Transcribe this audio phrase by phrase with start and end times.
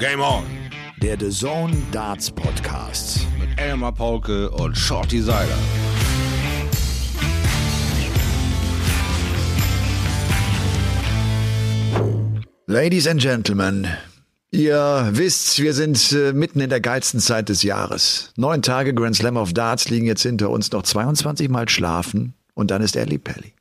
[0.00, 0.44] Game on!
[1.02, 3.26] Der The Zone Darts Podcast.
[3.38, 5.58] Mit Elmar Paulke und Shorty Seiler.
[12.66, 13.88] Ladies and Gentlemen,
[14.50, 18.32] ihr wisst, wir sind äh, mitten in der geilsten Zeit des Jahres.
[18.38, 22.70] Neun Tage Grand Slam of Darts liegen jetzt hinter uns, noch 22 Mal schlafen und
[22.70, 23.52] dann ist Ellie Pelli.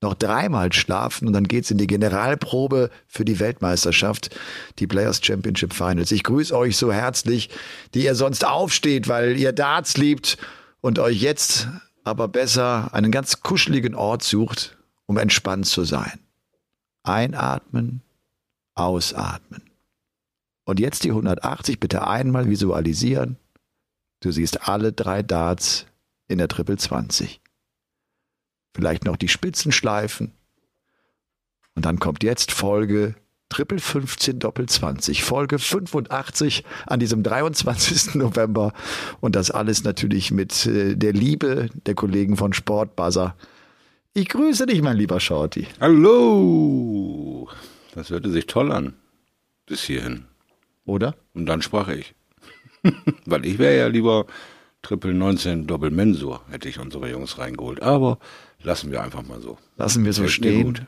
[0.00, 4.30] Noch dreimal schlafen und dann geht's in die Generalprobe für die Weltmeisterschaft,
[4.78, 6.12] die Players Championship Finals.
[6.12, 7.50] Ich grüße euch so herzlich,
[7.94, 10.38] die ihr sonst aufsteht, weil ihr Darts liebt
[10.80, 11.66] und euch jetzt
[12.04, 16.20] aber besser einen ganz kuscheligen Ort sucht, um entspannt zu sein.
[17.02, 18.02] Einatmen,
[18.74, 19.62] ausatmen.
[20.64, 23.36] Und jetzt die 180 bitte einmal visualisieren.
[24.20, 25.86] Du siehst alle drei Darts
[26.28, 27.40] in der Triple 20.
[28.74, 30.32] Vielleicht noch die Spitzen schleifen.
[31.74, 33.14] Und dann kommt jetzt Folge
[33.48, 38.14] Triple 15 Doppel 20, Folge 85 an diesem 23.
[38.16, 38.72] November.
[39.20, 43.34] Und das alles natürlich mit äh, der Liebe der Kollegen von Sportbuzzer.
[44.12, 45.66] Ich grüße dich, mein lieber Shorty.
[45.80, 47.48] Hallo!
[47.94, 48.94] Das hörte sich toll an.
[49.66, 50.24] Bis hierhin.
[50.84, 51.14] Oder?
[51.34, 52.14] Und dann sprach ich.
[53.24, 54.26] Weil ich wäre ja lieber
[54.82, 57.82] Triple 19 Doppel Mensur, hätte ich unsere Jungs reingeholt.
[57.82, 58.18] Aber
[58.62, 59.58] lassen wir einfach mal so.
[59.76, 60.86] Lassen wir so mir stehen.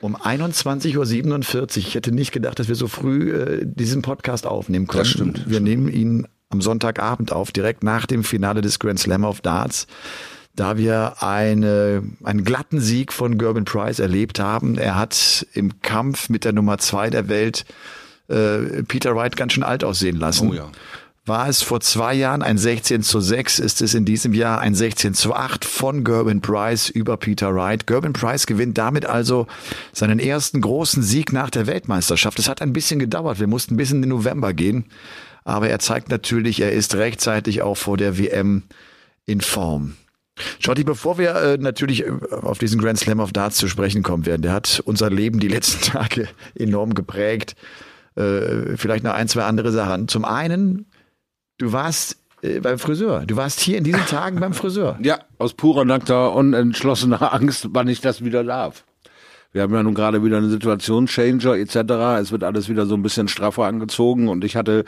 [0.00, 1.76] Um 21.47 Uhr.
[1.76, 5.04] Ich hätte nicht gedacht, dass wir so früh äh, diesen Podcast aufnehmen können.
[5.04, 5.48] Das stimmt.
[5.48, 9.86] Wir nehmen ihn am Sonntagabend auf, direkt nach dem Finale des Grand Slam of Darts.
[10.54, 14.76] Da wir eine, einen glatten Sieg von Gerben Price erlebt haben.
[14.76, 17.64] Er hat im Kampf mit der Nummer zwei der Welt
[18.28, 20.50] äh, Peter Wright ganz schön alt aussehen lassen.
[20.50, 20.70] Oh ja.
[21.24, 24.74] War es vor zwei Jahren ein 16 zu 6, ist es in diesem Jahr ein
[24.74, 27.86] 16 zu 8 von Gerben Price über Peter Wright.
[27.86, 29.46] Gerben Price gewinnt damit also
[29.92, 32.40] seinen ersten großen Sieg nach der Weltmeisterschaft.
[32.40, 34.86] Es hat ein bisschen gedauert, wir mussten bis in den November gehen,
[35.44, 38.64] aber er zeigt natürlich, er ist rechtzeitig auch vor der WM
[39.24, 39.94] in Form.
[40.58, 44.26] Schotti, bevor wir äh, natürlich äh, auf diesen Grand Slam of Darts zu sprechen kommen
[44.26, 47.54] werden, der hat unser Leben die letzten Tage enorm geprägt.
[48.16, 50.08] Äh, vielleicht noch ein, zwei andere Sachen.
[50.08, 50.86] Zum einen,
[51.58, 53.24] du warst äh, beim Friseur.
[53.26, 54.98] Du warst hier in diesen Tagen beim Friseur.
[55.02, 58.84] Ja, aus purer, nackter, unentschlossener Angst, wann ich das wieder darf.
[59.54, 61.76] Wir haben ja nun gerade wieder einen Situationschanger etc.
[62.20, 64.84] Es wird alles wieder so ein bisschen straffer angezogen und ich hatte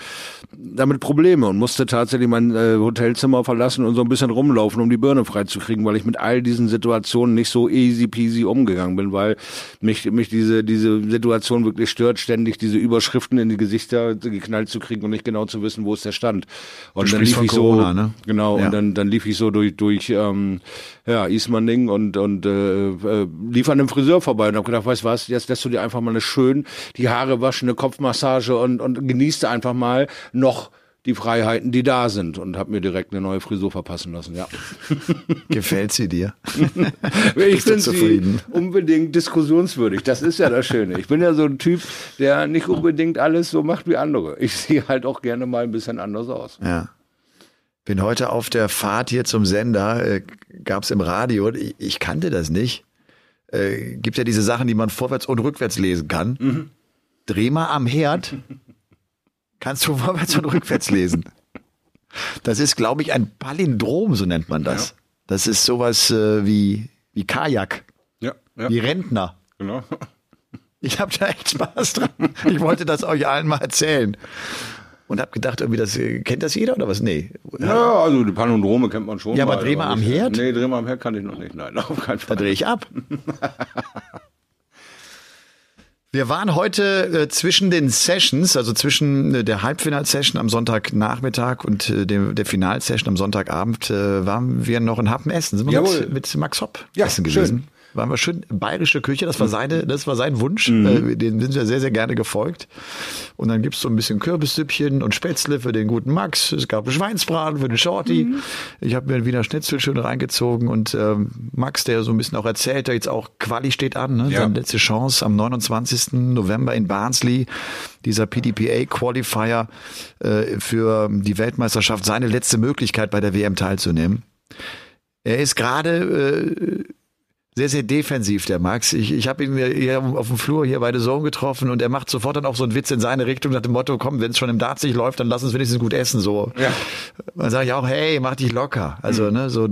[0.57, 4.89] damit Probleme und musste tatsächlich mein äh, Hotelzimmer verlassen und so ein bisschen rumlaufen, um
[4.89, 9.13] die Birne freizukriegen, weil ich mit all diesen Situationen nicht so easy peasy umgegangen bin,
[9.13, 9.37] weil
[9.83, 14.79] mich, mich diese, diese Situation wirklich stört, ständig diese Überschriften in die Gesichter geknallt zu
[14.79, 16.47] kriegen und nicht genau zu wissen, wo ist der Stand.
[16.95, 18.11] Und dann sprichst lief von ich Corona, so, ne?
[18.27, 18.67] genau, Ja.
[18.67, 20.61] und dann, dann lief ich so durch, durch ähm,
[21.07, 25.03] ja, Ismaning und, und äh, äh, lief an einem Friseur vorbei und hab gedacht, weißt
[25.03, 26.67] du was, jetzt lässt du dir einfach mal eine schön
[26.97, 30.71] die Haare waschen, eine Kopfmassage und, und genießt einfach mal noch
[31.07, 34.49] die Freiheiten, die da sind und hab mir direkt eine neue Frisur verpassen lassen, ja.
[35.49, 36.35] Gefällt sie dir?
[37.37, 38.41] Ich du finde sie zufrieden?
[38.51, 40.03] unbedingt diskussionswürdig.
[40.03, 40.99] Das ist ja das Schöne.
[40.99, 41.83] Ich bin ja so ein Typ,
[42.19, 44.39] der nicht unbedingt alles so macht wie andere.
[44.39, 46.59] Ich sehe halt auch gerne mal ein bisschen anders aus.
[46.63, 46.89] Ja.
[47.85, 50.23] Bin heute auf der Fahrt hier zum Sender, äh,
[50.65, 52.85] gab's im Radio, ich, ich kannte das nicht.
[53.49, 56.37] Äh, gibt ja diese Sachen, die man vorwärts und rückwärts lesen kann.
[56.41, 56.71] Mhm.
[57.27, 58.35] Dreh mal am Herd,
[59.61, 61.25] kannst du vorwärts und rückwärts lesen.
[62.43, 64.91] Das ist, glaube ich, ein Palindrom, so nennt man das.
[64.91, 64.95] Ja.
[65.27, 67.85] Das ist sowas äh, wie, wie Kajak,
[68.21, 69.37] Ja, ja, wie Rentner.
[69.59, 69.83] genau.
[70.81, 72.11] Ich habe da echt Spaß dran.
[72.45, 74.19] Ich wollte das euch allen mal erzählen.
[75.07, 77.03] Und habe gedacht, irgendwie, das äh, kennt das jeder oder was?
[77.03, 77.31] Nee.
[77.59, 79.37] Ja, also die Palindrome kennt man schon.
[79.37, 80.37] Ja, aber dreh mal am nicht- Herd?
[80.37, 81.55] Nee, dreh mal am Herd kann ich noch nicht.
[81.55, 82.37] Nein, auf keinen Da Fall.
[82.37, 82.87] drehe ich ab.
[86.13, 91.91] Wir waren heute äh, zwischen den Sessions, also zwischen äh, der Halbfinal-Session am Sonntagnachmittag und
[91.91, 95.59] äh, dem, der Final-Session am Sonntagabend, äh, waren wir noch in Happen essen.
[95.59, 97.67] Sind wir mit, mit Max Hopp Ja, essen gewesen.
[97.95, 100.69] Waren wir schön bayerische Küche, das war seine, das war sein Wunsch.
[100.69, 101.11] Mhm.
[101.13, 102.69] Äh, den sind wir sehr, sehr gerne gefolgt.
[103.37, 106.53] Und dann gibt's so ein bisschen Kürbissüppchen und Spätzle für den guten Max.
[106.53, 108.25] Es gab Schweinsbraten für den Shorty.
[108.25, 108.43] Mhm.
[108.81, 112.37] Ich habe mir einen Wiener Schnitzel schön reingezogen und ähm, Max, der so ein bisschen
[112.37, 114.29] auch erzählt, der jetzt auch Quali steht an, ne?
[114.31, 114.41] Ja.
[114.41, 116.13] seine letzte Chance am 29.
[116.13, 117.47] November in Barnsley,
[118.05, 119.69] dieser PDPA Qualifier
[120.21, 124.23] äh, für die Weltmeisterschaft, seine letzte Möglichkeit bei der WM teilzunehmen.
[125.25, 126.93] Er ist gerade äh,
[127.57, 128.93] sehr, sehr defensiv, der Max.
[128.93, 131.89] Ich, ich habe ihn hier auf dem Flur hier bei The Zone getroffen und er
[131.89, 134.33] macht sofort dann auch so einen Witz in seine Richtung nach dem Motto, komm, wenn
[134.33, 136.21] es schon im Darts nicht läuft, dann lass uns wenigstens gut essen.
[136.21, 136.51] So.
[136.59, 136.73] Ja.
[137.37, 138.99] Dann sage ich auch, hey, mach dich locker.
[139.03, 139.69] Also, ne, so,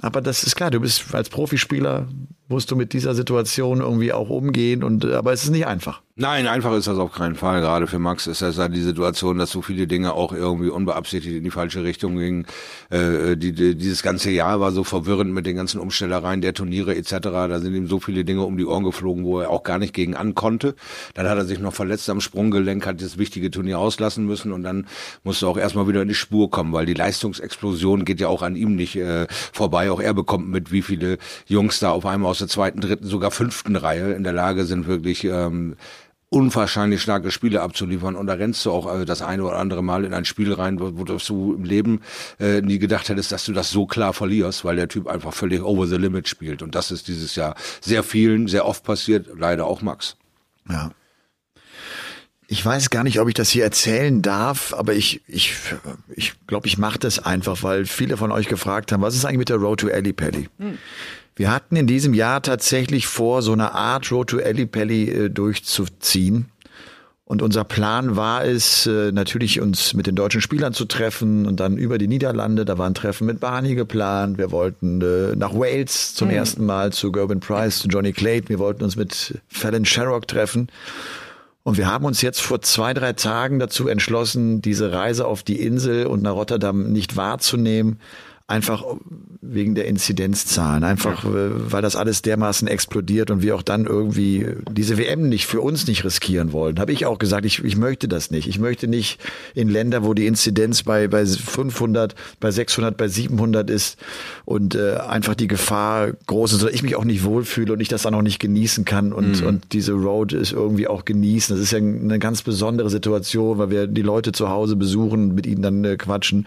[0.00, 2.06] aber das ist klar, du bist als Profispieler
[2.48, 6.02] musst du mit dieser Situation irgendwie auch umgehen und aber es ist nicht einfach.
[6.18, 7.60] Nein, einfach ist das auf keinen Fall.
[7.60, 11.36] Gerade für Max ist das ja die Situation, dass so viele Dinge auch irgendwie unbeabsichtigt
[11.36, 12.46] in die falsche Richtung gingen.
[12.88, 16.96] Äh, die, die, dieses ganze Jahr war so verwirrend mit den ganzen Umstellereien der Turniere
[16.96, 17.18] etc.
[17.20, 19.92] Da sind ihm so viele Dinge um die Ohren geflogen, wo er auch gar nicht
[19.92, 20.74] gegen ankonnte.
[21.12, 24.62] Dann hat er sich noch verletzt am Sprunggelenk, hat das wichtige Turnier auslassen müssen und
[24.62, 24.86] dann
[25.22, 28.56] musste auch erstmal wieder in die Spur kommen, weil die Leistungsexplosion geht ja auch an
[28.56, 29.90] ihm nicht äh, vorbei.
[29.90, 33.30] Auch er bekommt mit, wie viele Jungs da auf einmal aus der zweiten, dritten, sogar
[33.30, 35.76] fünften Reihe in der Lage sind, wirklich ähm,
[36.28, 40.04] unwahrscheinlich starke Spiele abzuliefern und da rennst du auch also das eine oder andere Mal
[40.04, 42.00] in ein Spiel rein, wo, wo du im Leben
[42.40, 45.62] äh, nie gedacht hättest, dass du das so klar verlierst, weil der Typ einfach völlig
[45.62, 49.66] over the limit spielt und das ist dieses Jahr sehr vielen, sehr oft passiert, leider
[49.66, 50.16] auch Max.
[50.68, 50.90] Ja.
[52.48, 55.52] Ich weiß gar nicht, ob ich das hier erzählen darf, aber ich ich
[56.14, 59.38] ich glaube, ich mache das einfach, weil viele von euch gefragt haben, was ist eigentlich
[59.38, 60.48] mit der Road to Ellipelli?
[60.58, 60.78] Hm.
[61.36, 66.46] Wir hatten in diesem Jahr tatsächlich vor, so eine Art Road to Ellipelli äh, durchzuziehen.
[67.26, 71.60] Und unser Plan war es, äh, natürlich uns mit den deutschen Spielern zu treffen und
[71.60, 72.64] dann über die Niederlande.
[72.64, 74.38] Da war ein Treffen mit Barney geplant.
[74.38, 76.34] Wir wollten äh, nach Wales zum mhm.
[76.34, 78.48] ersten Mal zu Gerben Price, zu Johnny Clayton.
[78.48, 80.68] Wir wollten uns mit Fallon Sherrock treffen.
[81.64, 85.60] Und wir haben uns jetzt vor zwei, drei Tagen dazu entschlossen, diese Reise auf die
[85.60, 87.98] Insel und nach Rotterdam nicht wahrzunehmen,
[88.48, 88.84] einfach
[89.40, 91.24] wegen der Inzidenzzahlen, einfach.
[91.24, 95.60] Äh, weil das alles dermaßen explodiert und wir auch dann irgendwie diese WM nicht für
[95.60, 96.78] uns nicht riskieren wollen.
[96.78, 98.48] Habe ich auch gesagt, ich, ich möchte das nicht.
[98.48, 99.18] Ich möchte nicht
[99.54, 103.98] in Länder, wo die Inzidenz bei bei 500, bei 600, bei 700 ist
[104.44, 107.88] und äh, einfach die Gefahr groß ist, dass ich mich auch nicht wohlfühle und ich
[107.88, 109.46] das dann auch nicht genießen kann und mhm.
[109.46, 111.56] und diese Road ist irgendwie auch genießen.
[111.56, 115.46] Das ist ja eine ganz besondere Situation, weil wir die Leute zu Hause besuchen, mit
[115.46, 116.46] ihnen dann äh, quatschen.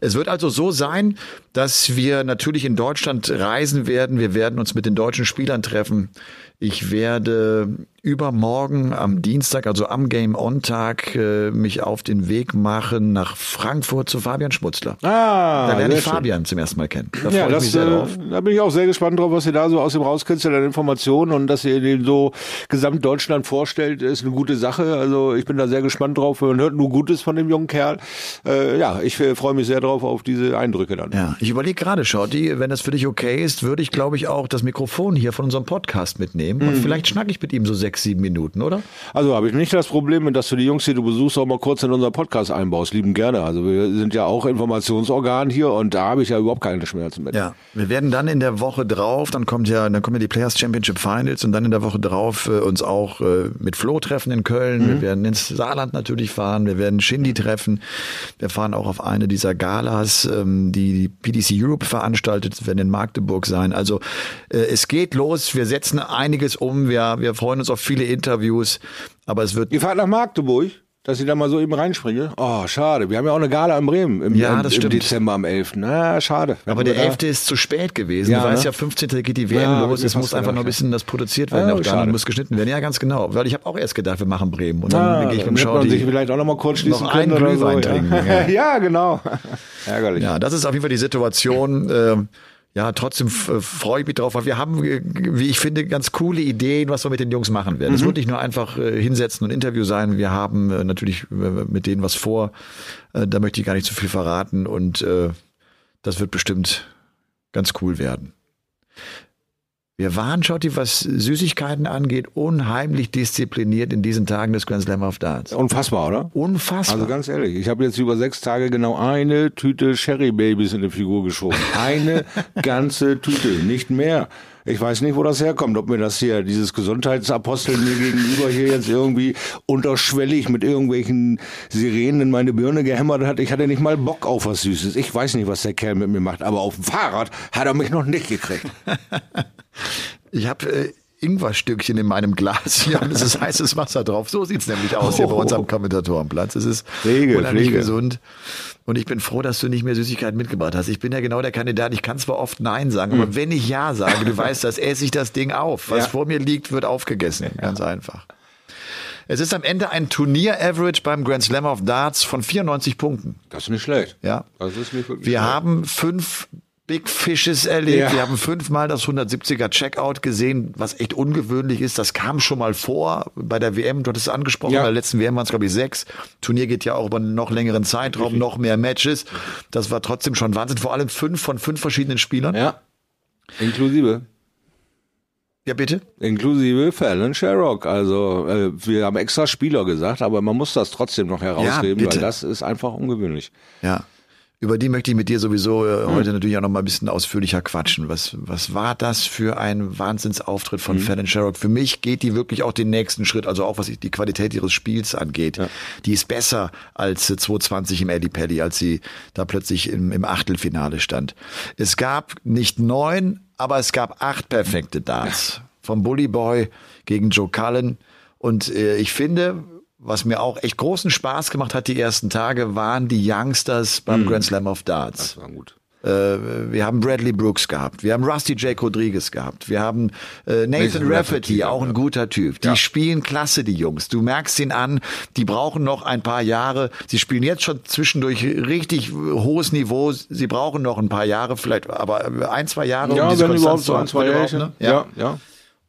[0.00, 1.16] Es wird also so sein,
[1.52, 4.18] dass wir natürlich in Deutschland reisen werden.
[4.18, 6.10] Wir werden uns mit den deutschen Spielern treffen.
[6.58, 7.68] Ich werde
[8.02, 13.36] übermorgen am Dienstag, also am Game On Tag, äh, mich auf den Weg machen nach
[13.36, 14.96] Frankfurt zu Fabian Schmutzler.
[15.02, 16.44] Ah, da lerne ich Fabian schön.
[16.46, 17.10] zum ersten Mal kennen.
[17.22, 17.86] Da ja, das, äh,
[18.30, 20.64] Da bin ich auch sehr gespannt drauf, was ihr da so aus dem rauskitzelt an
[20.64, 22.32] Informationen und dass ihr den so
[22.68, 24.94] Gesamtdeutschland vorstellt, ist eine gute Sache.
[24.96, 26.40] Also ich bin da sehr gespannt drauf.
[26.40, 27.98] Man hört nur Gutes von dem jungen Kerl.
[28.46, 31.10] Äh, ja, ich äh, freue mich sehr drauf auf diese Eindrücke dann.
[31.12, 34.26] Ja, ich überlege gerade, Shorty, wenn das für dich okay ist, würde ich, glaube ich,
[34.26, 36.68] auch das Mikrofon hier von unserem Podcast mitnehmen mhm.
[36.68, 38.82] und vielleicht schnacke ich mit ihm so sechs sechs, sieben Minuten, oder?
[39.12, 41.58] Also habe ich nicht das Problem, dass du die Jungs, die du besuchst, auch mal
[41.58, 42.94] kurz in unseren Podcast einbaust.
[42.94, 43.42] Lieben gerne.
[43.42, 47.24] Also wir sind ja auch Informationsorgan hier und da habe ich ja überhaupt keine Schmerzen
[47.24, 47.34] mit.
[47.34, 50.28] Ja, wir werden dann in der Woche drauf, dann kommt ja, dann kommen ja die
[50.28, 53.98] Players Championship Finals und dann in der Woche drauf äh, uns auch äh, mit Flo
[53.98, 54.82] treffen in Köln.
[54.82, 54.88] Mhm.
[54.88, 56.66] Wir werden ins Saarland natürlich fahren.
[56.66, 57.80] Wir werden Shindy treffen.
[58.38, 62.90] Wir fahren auch auf eine dieser Galas, ähm, die die PDC Europe veranstaltet, werden in
[62.90, 63.72] Magdeburg sein.
[63.72, 63.98] Also
[64.48, 65.56] äh, es geht los.
[65.56, 66.88] Wir setzen einiges um.
[66.88, 68.80] Wir, wir freuen uns auf auf viele Interviews,
[69.26, 69.72] aber es wird.
[69.72, 70.70] Ihr fahrt nach Magdeburg?
[71.02, 72.30] Dass ich da mal so eben reinspringe.
[72.36, 73.08] Oh, schade.
[73.08, 75.46] Wir haben ja auch eine Gala in Bremen im, ja, das im, im Dezember am
[75.46, 75.72] 11.
[75.76, 76.58] Na, schade.
[76.66, 77.22] Aber der 11.
[77.22, 78.32] ist zu spät gewesen.
[78.32, 78.66] Ja, du weißt ne?
[78.66, 79.08] ja, 15.
[79.22, 80.04] geht die WM ja, los.
[80.04, 81.68] Es muss einfach noch ein bisschen das produziert werden.
[81.70, 82.68] Ja, auch da muss geschnitten werden.
[82.68, 83.32] Ja, ganz genau.
[83.32, 84.82] Weil ich habe auch erst gedacht, wir machen Bremen.
[84.82, 85.80] Und dann gehe ich mit dem Schau.
[85.80, 88.12] sich vielleicht auch noch mal kurz schließen noch einen Glühwein so, trinken.
[88.50, 88.78] Ja.
[88.78, 89.20] genau.
[89.86, 90.22] Ärgerlich.
[90.22, 91.88] Ja, das ist auf jeden Fall die Situation.
[91.88, 92.16] Äh,
[92.72, 96.40] ja, trotzdem freue ich mich drauf, weil wir haben, äh, wie ich finde, ganz coole
[96.40, 97.94] Ideen, was wir mit den Jungs machen werden.
[97.94, 98.06] Es mhm.
[98.06, 100.18] wird nicht nur einfach äh, hinsetzen und Interview sein.
[100.18, 102.52] Wir haben äh, natürlich äh, mit denen was vor.
[103.12, 105.30] Äh, da möchte ich gar nicht zu viel verraten und äh,
[106.02, 106.88] das wird bestimmt
[107.52, 108.34] ganz cool werden.
[110.00, 115.18] Wir waren, Schotti, was Süßigkeiten angeht, unheimlich diszipliniert in diesen Tagen des Grand Slam of
[115.18, 115.52] Darts.
[115.52, 116.30] Unfassbar, oder?
[116.32, 116.94] Unfassbar.
[116.94, 120.80] Also ganz ehrlich, ich habe jetzt über sechs Tage genau eine Tüte Sherry Babys in
[120.80, 121.58] die Figur geschoben.
[121.78, 122.24] Eine
[122.62, 124.30] ganze Tüte, nicht mehr.
[124.64, 128.68] Ich weiß nicht, wo das herkommt, ob mir das hier, dieses Gesundheitsapostel mir gegenüber hier
[128.68, 129.34] jetzt irgendwie
[129.66, 131.40] unterschwellig mit irgendwelchen
[131.70, 133.40] Sirenen in meine Birne gehämmert hat.
[133.40, 134.96] Ich hatte nicht mal Bock auf was Süßes.
[134.96, 137.74] Ich weiß nicht, was der Kerl mit mir macht, aber auf dem Fahrrad hat er
[137.74, 138.66] mich noch nicht gekriegt.
[140.30, 144.30] ich habe äh, Ingwerstückchen in meinem Glas hier und es ist heißes Wasser drauf.
[144.30, 146.56] So sieht's nämlich aus hier bei uns am Kommentatorenplatz.
[146.56, 147.78] Es ist Pflege, unheimlich Pflege.
[147.78, 148.20] gesund.
[148.90, 150.88] Und ich bin froh, dass du nicht mehr Süßigkeiten mitgebracht hast.
[150.88, 151.94] Ich bin ja genau der Kandidat.
[151.94, 153.36] Ich kann zwar oft Nein sagen, aber hm.
[153.36, 155.92] wenn ich Ja sage, du weißt, das esse ich das Ding auf.
[155.92, 156.10] Was ja.
[156.10, 157.50] vor mir liegt, wird aufgegessen.
[157.56, 157.86] Ganz ja.
[157.86, 158.26] einfach.
[159.28, 163.36] Es ist am Ende ein Turnier-Average beim Grand Slam of Darts von 94 Punkten.
[163.48, 164.16] Das ist nicht schlecht.
[164.22, 164.44] Ja.
[164.58, 165.54] Das ist nicht wirklich Wir schlecht.
[165.54, 166.48] haben fünf
[166.90, 167.98] Big Fishes erlebt.
[168.00, 168.12] Ja.
[168.12, 172.00] Wir haben fünfmal das 170er Checkout gesehen, was echt ungewöhnlich ist.
[172.00, 174.02] Das kam schon mal vor bei der WM.
[174.02, 174.74] Du hattest es angesprochen.
[174.74, 174.80] Ja.
[174.80, 176.04] Bei der letzten WM waren es, glaube ich, sechs.
[176.40, 179.24] Turnier geht ja auch über einen noch längeren Zeitraum, noch mehr Matches.
[179.70, 180.78] Das war trotzdem schon Wahnsinn.
[180.78, 182.56] Vor allem fünf von fünf verschiedenen Spielern.
[182.56, 182.80] Ja.
[183.60, 184.22] Inklusive.
[185.68, 186.00] Ja, bitte?
[186.18, 187.86] Inklusive Fallon Sherrock.
[187.86, 192.16] Also äh, wir haben extra Spieler gesagt, aber man muss das trotzdem noch herausheben, bitte.
[192.16, 193.52] weil das ist einfach ungewöhnlich.
[193.80, 194.02] Ja.
[194.62, 197.08] Über die möchte ich mit dir sowieso äh, heute natürlich auch noch mal ein bisschen
[197.08, 198.10] ausführlicher quatschen.
[198.10, 201.56] Was, was war das für ein Wahnsinnsauftritt von Fallon Sherrock?
[201.56, 204.74] Für mich geht die wirklich auch den nächsten Schritt, also auch was die Qualität ihres
[204.74, 205.58] Spiels angeht.
[206.04, 209.00] Die ist besser als äh, 220 im Eddie Paddy, als sie
[209.32, 211.34] da plötzlich im, im Achtelfinale stand.
[211.78, 215.62] Es gab nicht neun, aber es gab acht perfekte Darts.
[215.80, 216.68] Vom Bully Boy
[217.06, 217.96] gegen Joe Cullen.
[218.36, 219.64] Und äh, ich finde,
[220.02, 224.26] was mir auch echt großen Spaß gemacht hat die ersten Tage, waren die Youngsters beim
[224.26, 225.34] Grand Slam of Darts.
[225.34, 225.76] Das war gut.
[226.02, 230.10] Äh, wir haben Bradley Brooks gehabt, wir haben Rusty Jake Rodriguez gehabt, wir haben
[230.46, 231.92] äh, Nathan, Rafferty, auch ein ja.
[231.92, 232.58] guter Typ.
[232.62, 234.08] Die spielen klasse, die Jungs.
[234.08, 235.00] Du merkst ihn an,
[235.36, 236.90] die brauchen noch ein paar Jahre.
[237.06, 240.12] Sie spielen jetzt schon zwischendurch richtig hohes Niveau.
[240.12, 243.84] Sie brauchen noch ein paar Jahre, vielleicht, aber ein, zwei Jahre, Ja, diese wenn überhaupt
[243.84, 244.58] Konstanz so zu ein, haben.
[244.58, 244.72] ne?
[244.78, 245.38] Ja, ja.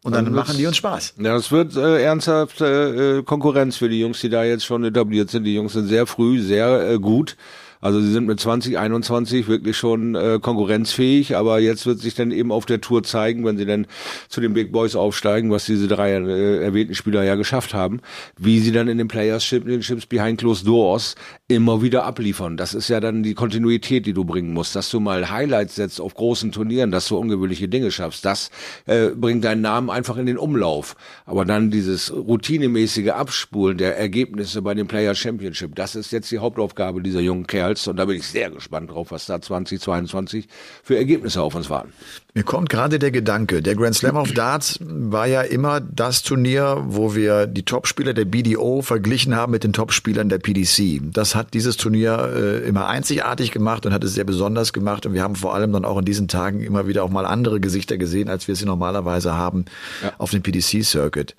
[0.03, 1.13] Und dann Dann machen die uns Spaß.
[1.19, 5.29] Ja, es wird äh, ernsthafte äh, Konkurrenz für die Jungs, die da jetzt schon etabliert
[5.29, 5.43] sind.
[5.43, 7.37] Die Jungs sind sehr früh, sehr äh, gut.
[7.81, 12.31] Also sie sind mit 20, 21 wirklich schon äh, konkurrenzfähig, aber jetzt wird sich dann
[12.31, 13.87] eben auf der Tour zeigen, wenn sie dann
[14.29, 18.01] zu den Big Boys aufsteigen, was diese drei äh, erwähnten Spieler ja geschafft haben,
[18.37, 21.15] wie sie dann in den Players Championships behind closed doors
[21.47, 22.55] immer wieder abliefern.
[22.55, 25.99] Das ist ja dann die Kontinuität, die du bringen musst, dass du mal Highlights setzt
[25.99, 28.25] auf großen Turnieren, dass du ungewöhnliche Dinge schaffst.
[28.25, 28.51] Das
[28.85, 30.95] äh, bringt deinen Namen einfach in den Umlauf.
[31.25, 36.39] Aber dann dieses routinemäßige Abspulen der Ergebnisse bei den Player Championship, das ist jetzt die
[36.39, 40.47] Hauptaufgabe dieser jungen Kerls und da bin ich sehr gespannt drauf, was da 2022
[40.83, 41.93] für Ergebnisse auf uns warten.
[42.33, 46.83] Mir kommt gerade der Gedanke, der Grand Slam of Darts war ja immer das Turnier,
[46.87, 51.01] wo wir die Topspieler der BDO verglichen haben mit den Topspielern der PDC.
[51.13, 55.13] Das hat dieses Turnier äh, immer einzigartig gemacht und hat es sehr besonders gemacht und
[55.13, 57.97] wir haben vor allem dann auch in diesen Tagen immer wieder auch mal andere Gesichter
[57.97, 59.65] gesehen, als wir sie normalerweise haben
[60.17, 61.35] auf dem PDC Circuit.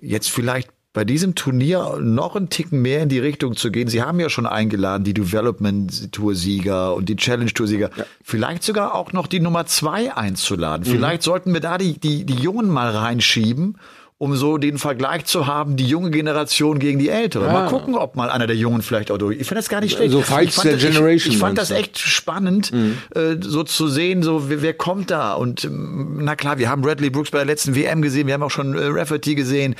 [0.00, 3.88] Jetzt vielleicht bei diesem Turnier noch einen Ticken mehr in die Richtung zu gehen.
[3.88, 5.12] Sie haben ja schon eingeladen, die
[5.92, 7.90] Development-Tour-Sieger und die Challenge-Tour-Sieger.
[8.22, 10.84] Vielleicht sogar auch noch die Nummer zwei einzuladen.
[10.84, 13.76] Vielleicht sollten wir da die, die, die Jungen mal reinschieben,
[14.18, 17.46] um so den Vergleich zu haben, die junge Generation gegen die ältere.
[17.52, 19.40] Mal gucken, ob mal einer der Jungen vielleicht auch durch.
[19.40, 20.12] Ich finde das gar nicht schlecht.
[20.12, 22.72] So Fights ich fand, der das- Generation, Ich, ich fand das echt spannend,
[23.14, 25.34] äh, so zu sehen, so wer, wer kommt da.
[25.34, 28.42] Und ähm, na klar, wir haben Bradley Brooks bei der letzten WM gesehen, wir haben
[28.44, 29.74] auch schon äh, Rafferty gesehen.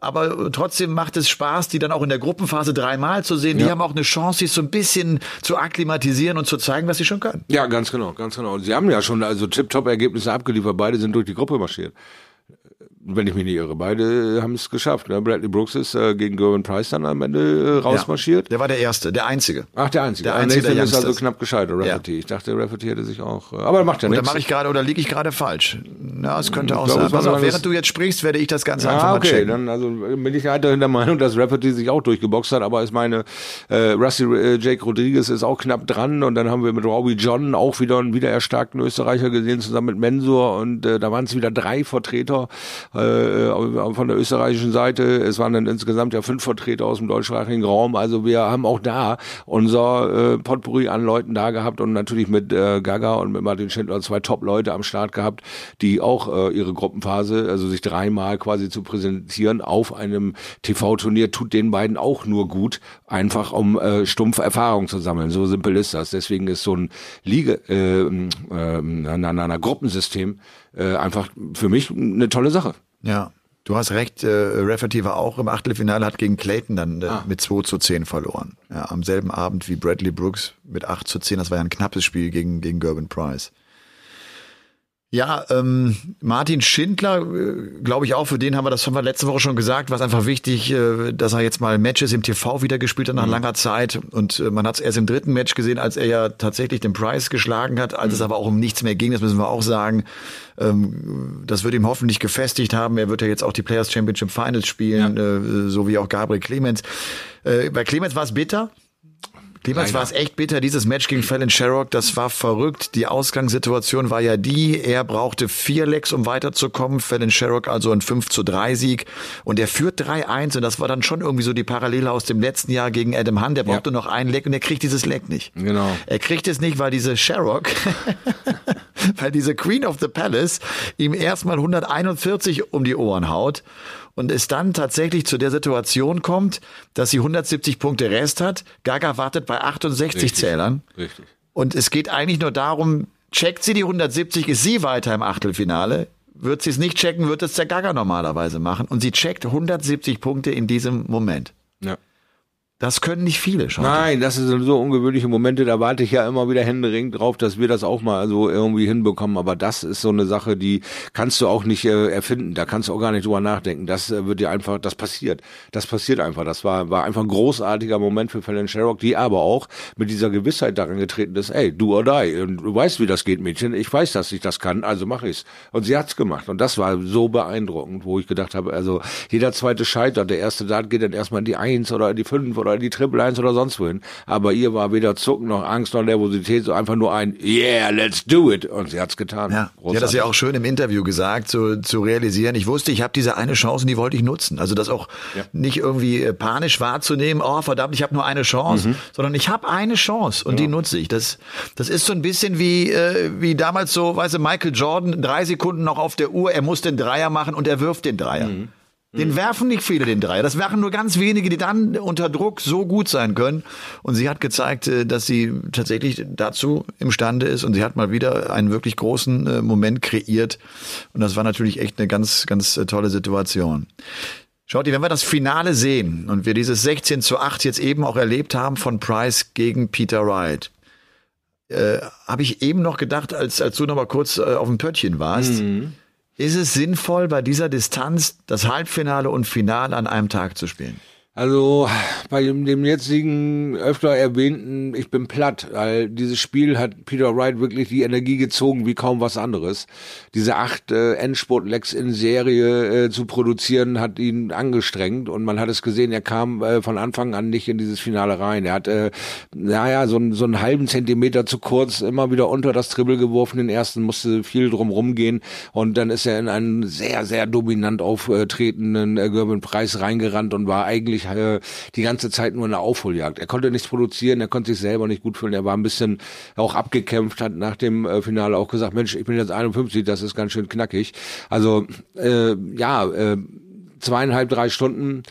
[0.00, 3.58] Aber äh, trotzdem macht es Spaß, die dann auch in der Gruppenphase dreimal zu sehen.
[3.58, 6.96] Die haben auch eine Chance, sich so ein bisschen zu akklimatisieren und zu zeigen, was
[6.96, 7.44] sie schon können.
[7.48, 8.54] Ja, ganz genau, ganz genau.
[8.54, 10.76] Und sie haben ja schon also Tip-Top-Ergebnisse abgeliefert.
[10.76, 11.92] Beide sind durch die Gruppe marschiert.
[13.02, 15.08] Wenn ich mich nicht irre, beide haben es geschafft.
[15.08, 15.22] Ne?
[15.22, 18.50] Bradley Brooks ist äh, gegen Gervin Price dann am Ende äh, rausmarschiert.
[18.50, 19.64] Der war der Erste, der Einzige.
[19.74, 20.24] Ach, der Einzige.
[20.28, 22.18] Der Einzige Nathan der ist also knapp gescheitert, Rafferty.
[22.18, 23.54] Ich dachte, Rafferty hätte sich auch...
[23.54, 24.26] Äh, aber macht ja Oder nichts.
[24.28, 25.78] mache ich gerade oder liege ich gerade falsch?
[25.98, 27.10] Na, es könnte auch glaube, sein.
[27.10, 29.48] Pass auf, während du jetzt sprichst, werde ich das Ganze einfach Ah, mal okay, checken.
[29.48, 32.92] dann also bin ich weiterhin der Meinung, dass Rafferty sich auch durchgeboxt hat, aber ich
[32.92, 33.24] meine,
[33.70, 37.14] äh, Rusty äh, Jake Rodriguez ist auch knapp dran und dann haben wir mit Robbie
[37.14, 41.24] John auch wieder einen wieder erstarkten Österreicher gesehen, zusammen mit Mensur und äh, da waren
[41.24, 42.48] es wieder drei Vertreter
[42.94, 45.02] äh, von der österreichischen Seite.
[45.02, 48.80] Es waren dann insgesamt ja fünf Vertreter aus dem deutschsprachigen Raum, also wir haben auch
[48.80, 53.42] da unser äh, Potpourri an Leuten da gehabt und natürlich mit äh, Gaga und mit
[53.42, 55.42] Martin Schindler zwei Top-Leute am Start gehabt,
[55.82, 61.52] die auch äh, ihre Gruppenphase, also sich dreimal quasi zu präsentieren auf einem TV-Turnier, tut
[61.52, 65.30] den beiden auch nur gut, einfach um äh, stumpf Erfahrung zu sammeln.
[65.30, 66.10] So simpel ist das.
[66.10, 66.90] Deswegen ist so ein
[67.22, 70.40] Liege, äh, äh, na, na, na, Gruppensystem
[70.74, 72.74] äh, einfach für mich eine tolle Sache.
[73.02, 73.32] Ja.
[73.64, 77.24] Du hast recht, äh, Rafferty war auch im Achtelfinale, hat gegen Clayton dann äh, Ah.
[77.28, 78.56] mit 2 zu 10 verloren.
[78.70, 81.38] Ja, am selben Abend wie Bradley Brooks mit 8 zu 10.
[81.38, 83.52] Das war ja ein knappes Spiel gegen, gegen Gervin Price.
[85.12, 89.02] Ja, ähm, Martin Schindler, äh, glaube ich auch, für den haben wir, das haben wir
[89.02, 92.22] letzte Woche schon gesagt, war es einfach wichtig, äh, dass er jetzt mal Matches im
[92.22, 93.98] TV wieder gespielt hat nach langer Zeit.
[94.12, 96.92] Und äh, man hat es erst im dritten Match gesehen, als er ja tatsächlich den
[96.92, 99.62] Price geschlagen hat, als es aber auch um nichts mehr ging, das müssen wir auch
[99.62, 100.04] sagen.
[100.58, 102.96] Ähm, das wird ihm hoffentlich gefestigt haben.
[102.96, 106.38] Er wird ja jetzt auch die Players Championship Finals spielen, äh, so wie auch Gabriel
[106.38, 106.82] Clemens.
[107.42, 108.70] Äh, bei Clemens war es bitter.
[109.62, 110.60] Clemens war es echt bitter.
[110.60, 112.94] Dieses Match gegen Fallon Sherrock, das war verrückt.
[112.94, 117.00] Die Ausgangssituation war ja die, er brauchte vier Lecks, um weiterzukommen.
[117.00, 119.04] Fallon Sherrock also ein 5 zu 3 Sieg.
[119.44, 122.40] Und er führt 3-1 und das war dann schon irgendwie so die Parallele aus dem
[122.40, 123.58] letzten Jahr gegen Adam Hunt.
[123.58, 125.52] Der brauchte noch ein Leck und er kriegt dieses Leck nicht.
[125.54, 125.94] Genau.
[126.06, 127.68] Er kriegt es nicht, weil diese Sherrock,
[129.16, 130.60] weil diese Queen of the Palace
[130.96, 133.62] ihm erstmal 141 um die Ohren haut
[134.14, 136.60] und es dann tatsächlich zu der Situation kommt,
[136.94, 138.64] dass sie 170 Punkte Rest hat.
[138.84, 140.34] Gaga wartet bei 68 Richtig.
[140.34, 140.82] Zählern.
[140.96, 141.26] Richtig.
[141.52, 146.08] Und es geht eigentlich nur darum, checkt sie die 170, ist sie weiter im Achtelfinale.
[146.34, 148.86] wird sie es nicht checken, wird es der Gaga normalerweise machen.
[148.86, 151.52] Und sie checkt 170 Punkte in diesem Moment.
[152.80, 153.84] Das können nicht viele schon.
[153.84, 157.58] Nein, das sind so ungewöhnliche Momente, da warte ich ja immer wieder händeringend drauf, dass
[157.58, 159.36] wir das auch mal so irgendwie hinbekommen.
[159.36, 160.80] Aber das ist so eine Sache, die
[161.12, 162.54] kannst du auch nicht äh, erfinden.
[162.54, 163.86] Da kannst du auch gar nicht drüber nachdenken.
[163.86, 165.42] Das äh, wird dir einfach, das passiert.
[165.72, 166.44] Das passiert einfach.
[166.44, 169.68] Das war, war einfach ein großartiger Moment für Fallon Sherrock, die aber auch
[169.98, 172.40] mit dieser Gewissheit daran getreten ist, ey, du or die.
[172.40, 173.74] Und du weißt, wie das geht, Mädchen.
[173.74, 175.44] Ich weiß, dass ich das kann, also mache ich's.
[175.72, 176.48] Und sie hat's gemacht.
[176.48, 180.30] Und das war so beeindruckend, wo ich gedacht habe, also jeder zweite scheitert.
[180.30, 182.80] Der erste Dart geht dann erstmal in die Eins oder in die Fünf oder in
[182.80, 184.00] die Triple Eins oder sonst wohin.
[184.26, 188.24] Aber ihr war weder Zucken noch Angst noch Nervosität, so einfach nur ein Yeah, let's
[188.24, 188.66] do it.
[188.66, 189.52] Und sie hat's getan.
[189.52, 192.54] Ja, sie hat das ja auch schön im Interview gesagt, so, zu realisieren.
[192.54, 194.58] Ich wusste, ich habe diese eine Chance und die wollte ich nutzen.
[194.58, 195.44] Also das auch ja.
[195.52, 198.94] nicht irgendwie äh, panisch wahrzunehmen, oh verdammt, ich habe nur eine Chance, mhm.
[199.12, 200.66] sondern ich habe eine Chance und ja.
[200.66, 201.08] die nutze ich.
[201.08, 201.38] Das,
[201.76, 205.44] das ist so ein bisschen wie, äh, wie damals so, weißt du, Michael Jordan, drei
[205.44, 208.48] Sekunden noch auf der Uhr, er muss den Dreier machen und er wirft den Dreier.
[208.48, 208.68] Mhm.
[209.12, 209.36] Den mhm.
[209.36, 210.44] werfen nicht viele den Dreier.
[210.44, 213.64] Das werfen nur ganz wenige, die dann unter Druck so gut sein können.
[214.02, 217.64] Und sie hat gezeigt, äh, dass sie tatsächlich dazu imstande ist.
[217.64, 220.60] Und sie hat mal wieder einen wirklich großen äh, Moment kreiert.
[221.12, 223.88] Und das war natürlich echt eine ganz, ganz äh, tolle Situation.
[224.64, 228.04] Schaut ihr, wenn wir das Finale sehen und wir dieses 16 zu 8 jetzt eben
[228.04, 230.70] auch erlebt haben von Price gegen Peter Wright,
[231.66, 231.98] äh,
[232.28, 235.18] habe ich eben noch gedacht, als, als du noch mal kurz äh, auf dem Pöttchen
[235.18, 235.94] warst, mhm
[236.40, 240.98] ist es sinnvoll, bei dieser Distanz das Halbfinale und Finale an einem Tag zu spielen?
[241.32, 241.88] Also
[242.28, 247.88] bei dem jetzigen öfter erwähnten, ich bin platt, weil dieses Spiel hat Peter Wright wirklich
[247.88, 249.86] die Energie gezogen wie kaum was anderes.
[250.34, 255.68] Diese acht äh, Endspurt-Lecks in Serie äh, zu produzieren, hat ihn angestrengt und man hat
[255.68, 258.66] es gesehen, er kam äh, von Anfang an nicht in dieses Finale rein.
[258.66, 259.12] Er hat, äh,
[259.54, 263.68] naja, so, so einen halben Zentimeter zu kurz immer wieder unter das Triple geworfen, den
[263.68, 269.16] ersten musste viel drum rumgehen und dann ist er in einen sehr, sehr dominant auftretenden
[269.16, 273.38] äh, Gerben Preis reingerannt und war eigentlich die ganze Zeit nur eine Aufholjagd.
[273.38, 276.18] Er konnte nichts produzieren, er konnte sich selber nicht gut fühlen, er war ein bisschen
[276.56, 280.22] auch abgekämpft, hat nach dem äh, Finale auch gesagt, Mensch, ich bin jetzt 51, das
[280.22, 281.12] ist ganz schön knackig.
[281.48, 283.36] Also äh, ja, äh,
[284.00, 285.22] zweieinhalb, drei Stunden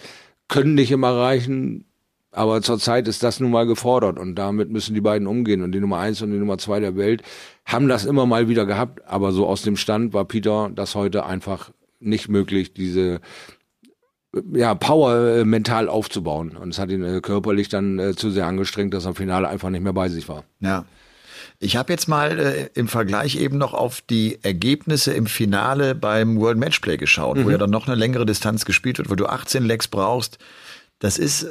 [0.47, 1.85] können nicht immer reichen,
[2.31, 5.63] aber zurzeit ist das nun mal gefordert und damit müssen die beiden umgehen.
[5.63, 7.23] Und die Nummer eins und die Nummer zwei der Welt
[7.65, 11.25] haben das immer mal wieder gehabt, aber so aus dem Stand war Peter das heute
[11.25, 13.19] einfach nicht möglich, diese
[14.53, 16.55] ja, Power äh, mental aufzubauen.
[16.55, 19.47] Und es hat ihn äh, körperlich dann äh, zu sehr angestrengt, dass er im Finale
[19.47, 20.43] einfach nicht mehr bei sich war.
[20.59, 20.85] Ja.
[21.59, 26.39] Ich habe jetzt mal äh, im Vergleich eben noch auf die Ergebnisse im Finale beim
[26.39, 27.45] World Matchplay geschaut, mhm.
[27.45, 30.37] wo ja dann noch eine längere Distanz gespielt wird, wo du 18 Legs brauchst.
[30.99, 31.47] Das ist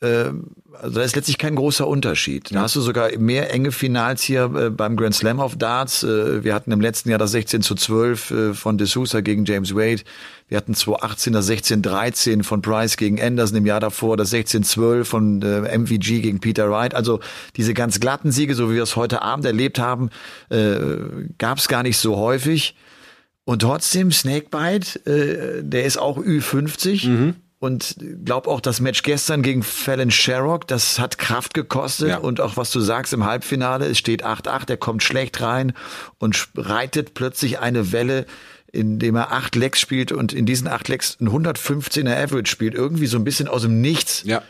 [0.00, 0.32] äh,
[0.72, 2.54] also da ist letztlich kein großer Unterschied.
[2.54, 6.02] Da hast du sogar mehr enge Finals hier äh, beim Grand Slam of Darts.
[6.02, 9.44] Äh, wir hatten im letzten Jahr das 16 zu 12 äh, von De Sousa gegen
[9.44, 10.02] James Wade.
[10.50, 14.64] Wir hatten 2018 das 16 13 von Price gegen Anderson im Jahr davor, das 16
[14.64, 16.92] 12 von äh, MVG gegen Peter Wright.
[16.92, 17.20] Also
[17.56, 20.10] diese ganz glatten Siege, so wie wir es heute Abend erlebt haben,
[20.48, 20.76] äh,
[21.38, 22.74] gab es gar nicht so häufig.
[23.44, 27.08] Und trotzdem, Snakebite, äh, der ist auch Ü50.
[27.08, 32.18] Mhm und glaub auch das Match gestern gegen Fallon Sherrock, das hat Kraft gekostet ja.
[32.18, 35.74] und auch was du sagst im Halbfinale, es steht 8-8, er kommt schlecht rein
[36.18, 38.24] und reitet plötzlich eine Welle,
[38.72, 43.06] indem er acht Lecks spielt und in diesen acht Lecks ein 115er Average spielt, irgendwie
[43.06, 44.22] so ein bisschen aus dem Nichts.
[44.24, 44.42] Ja.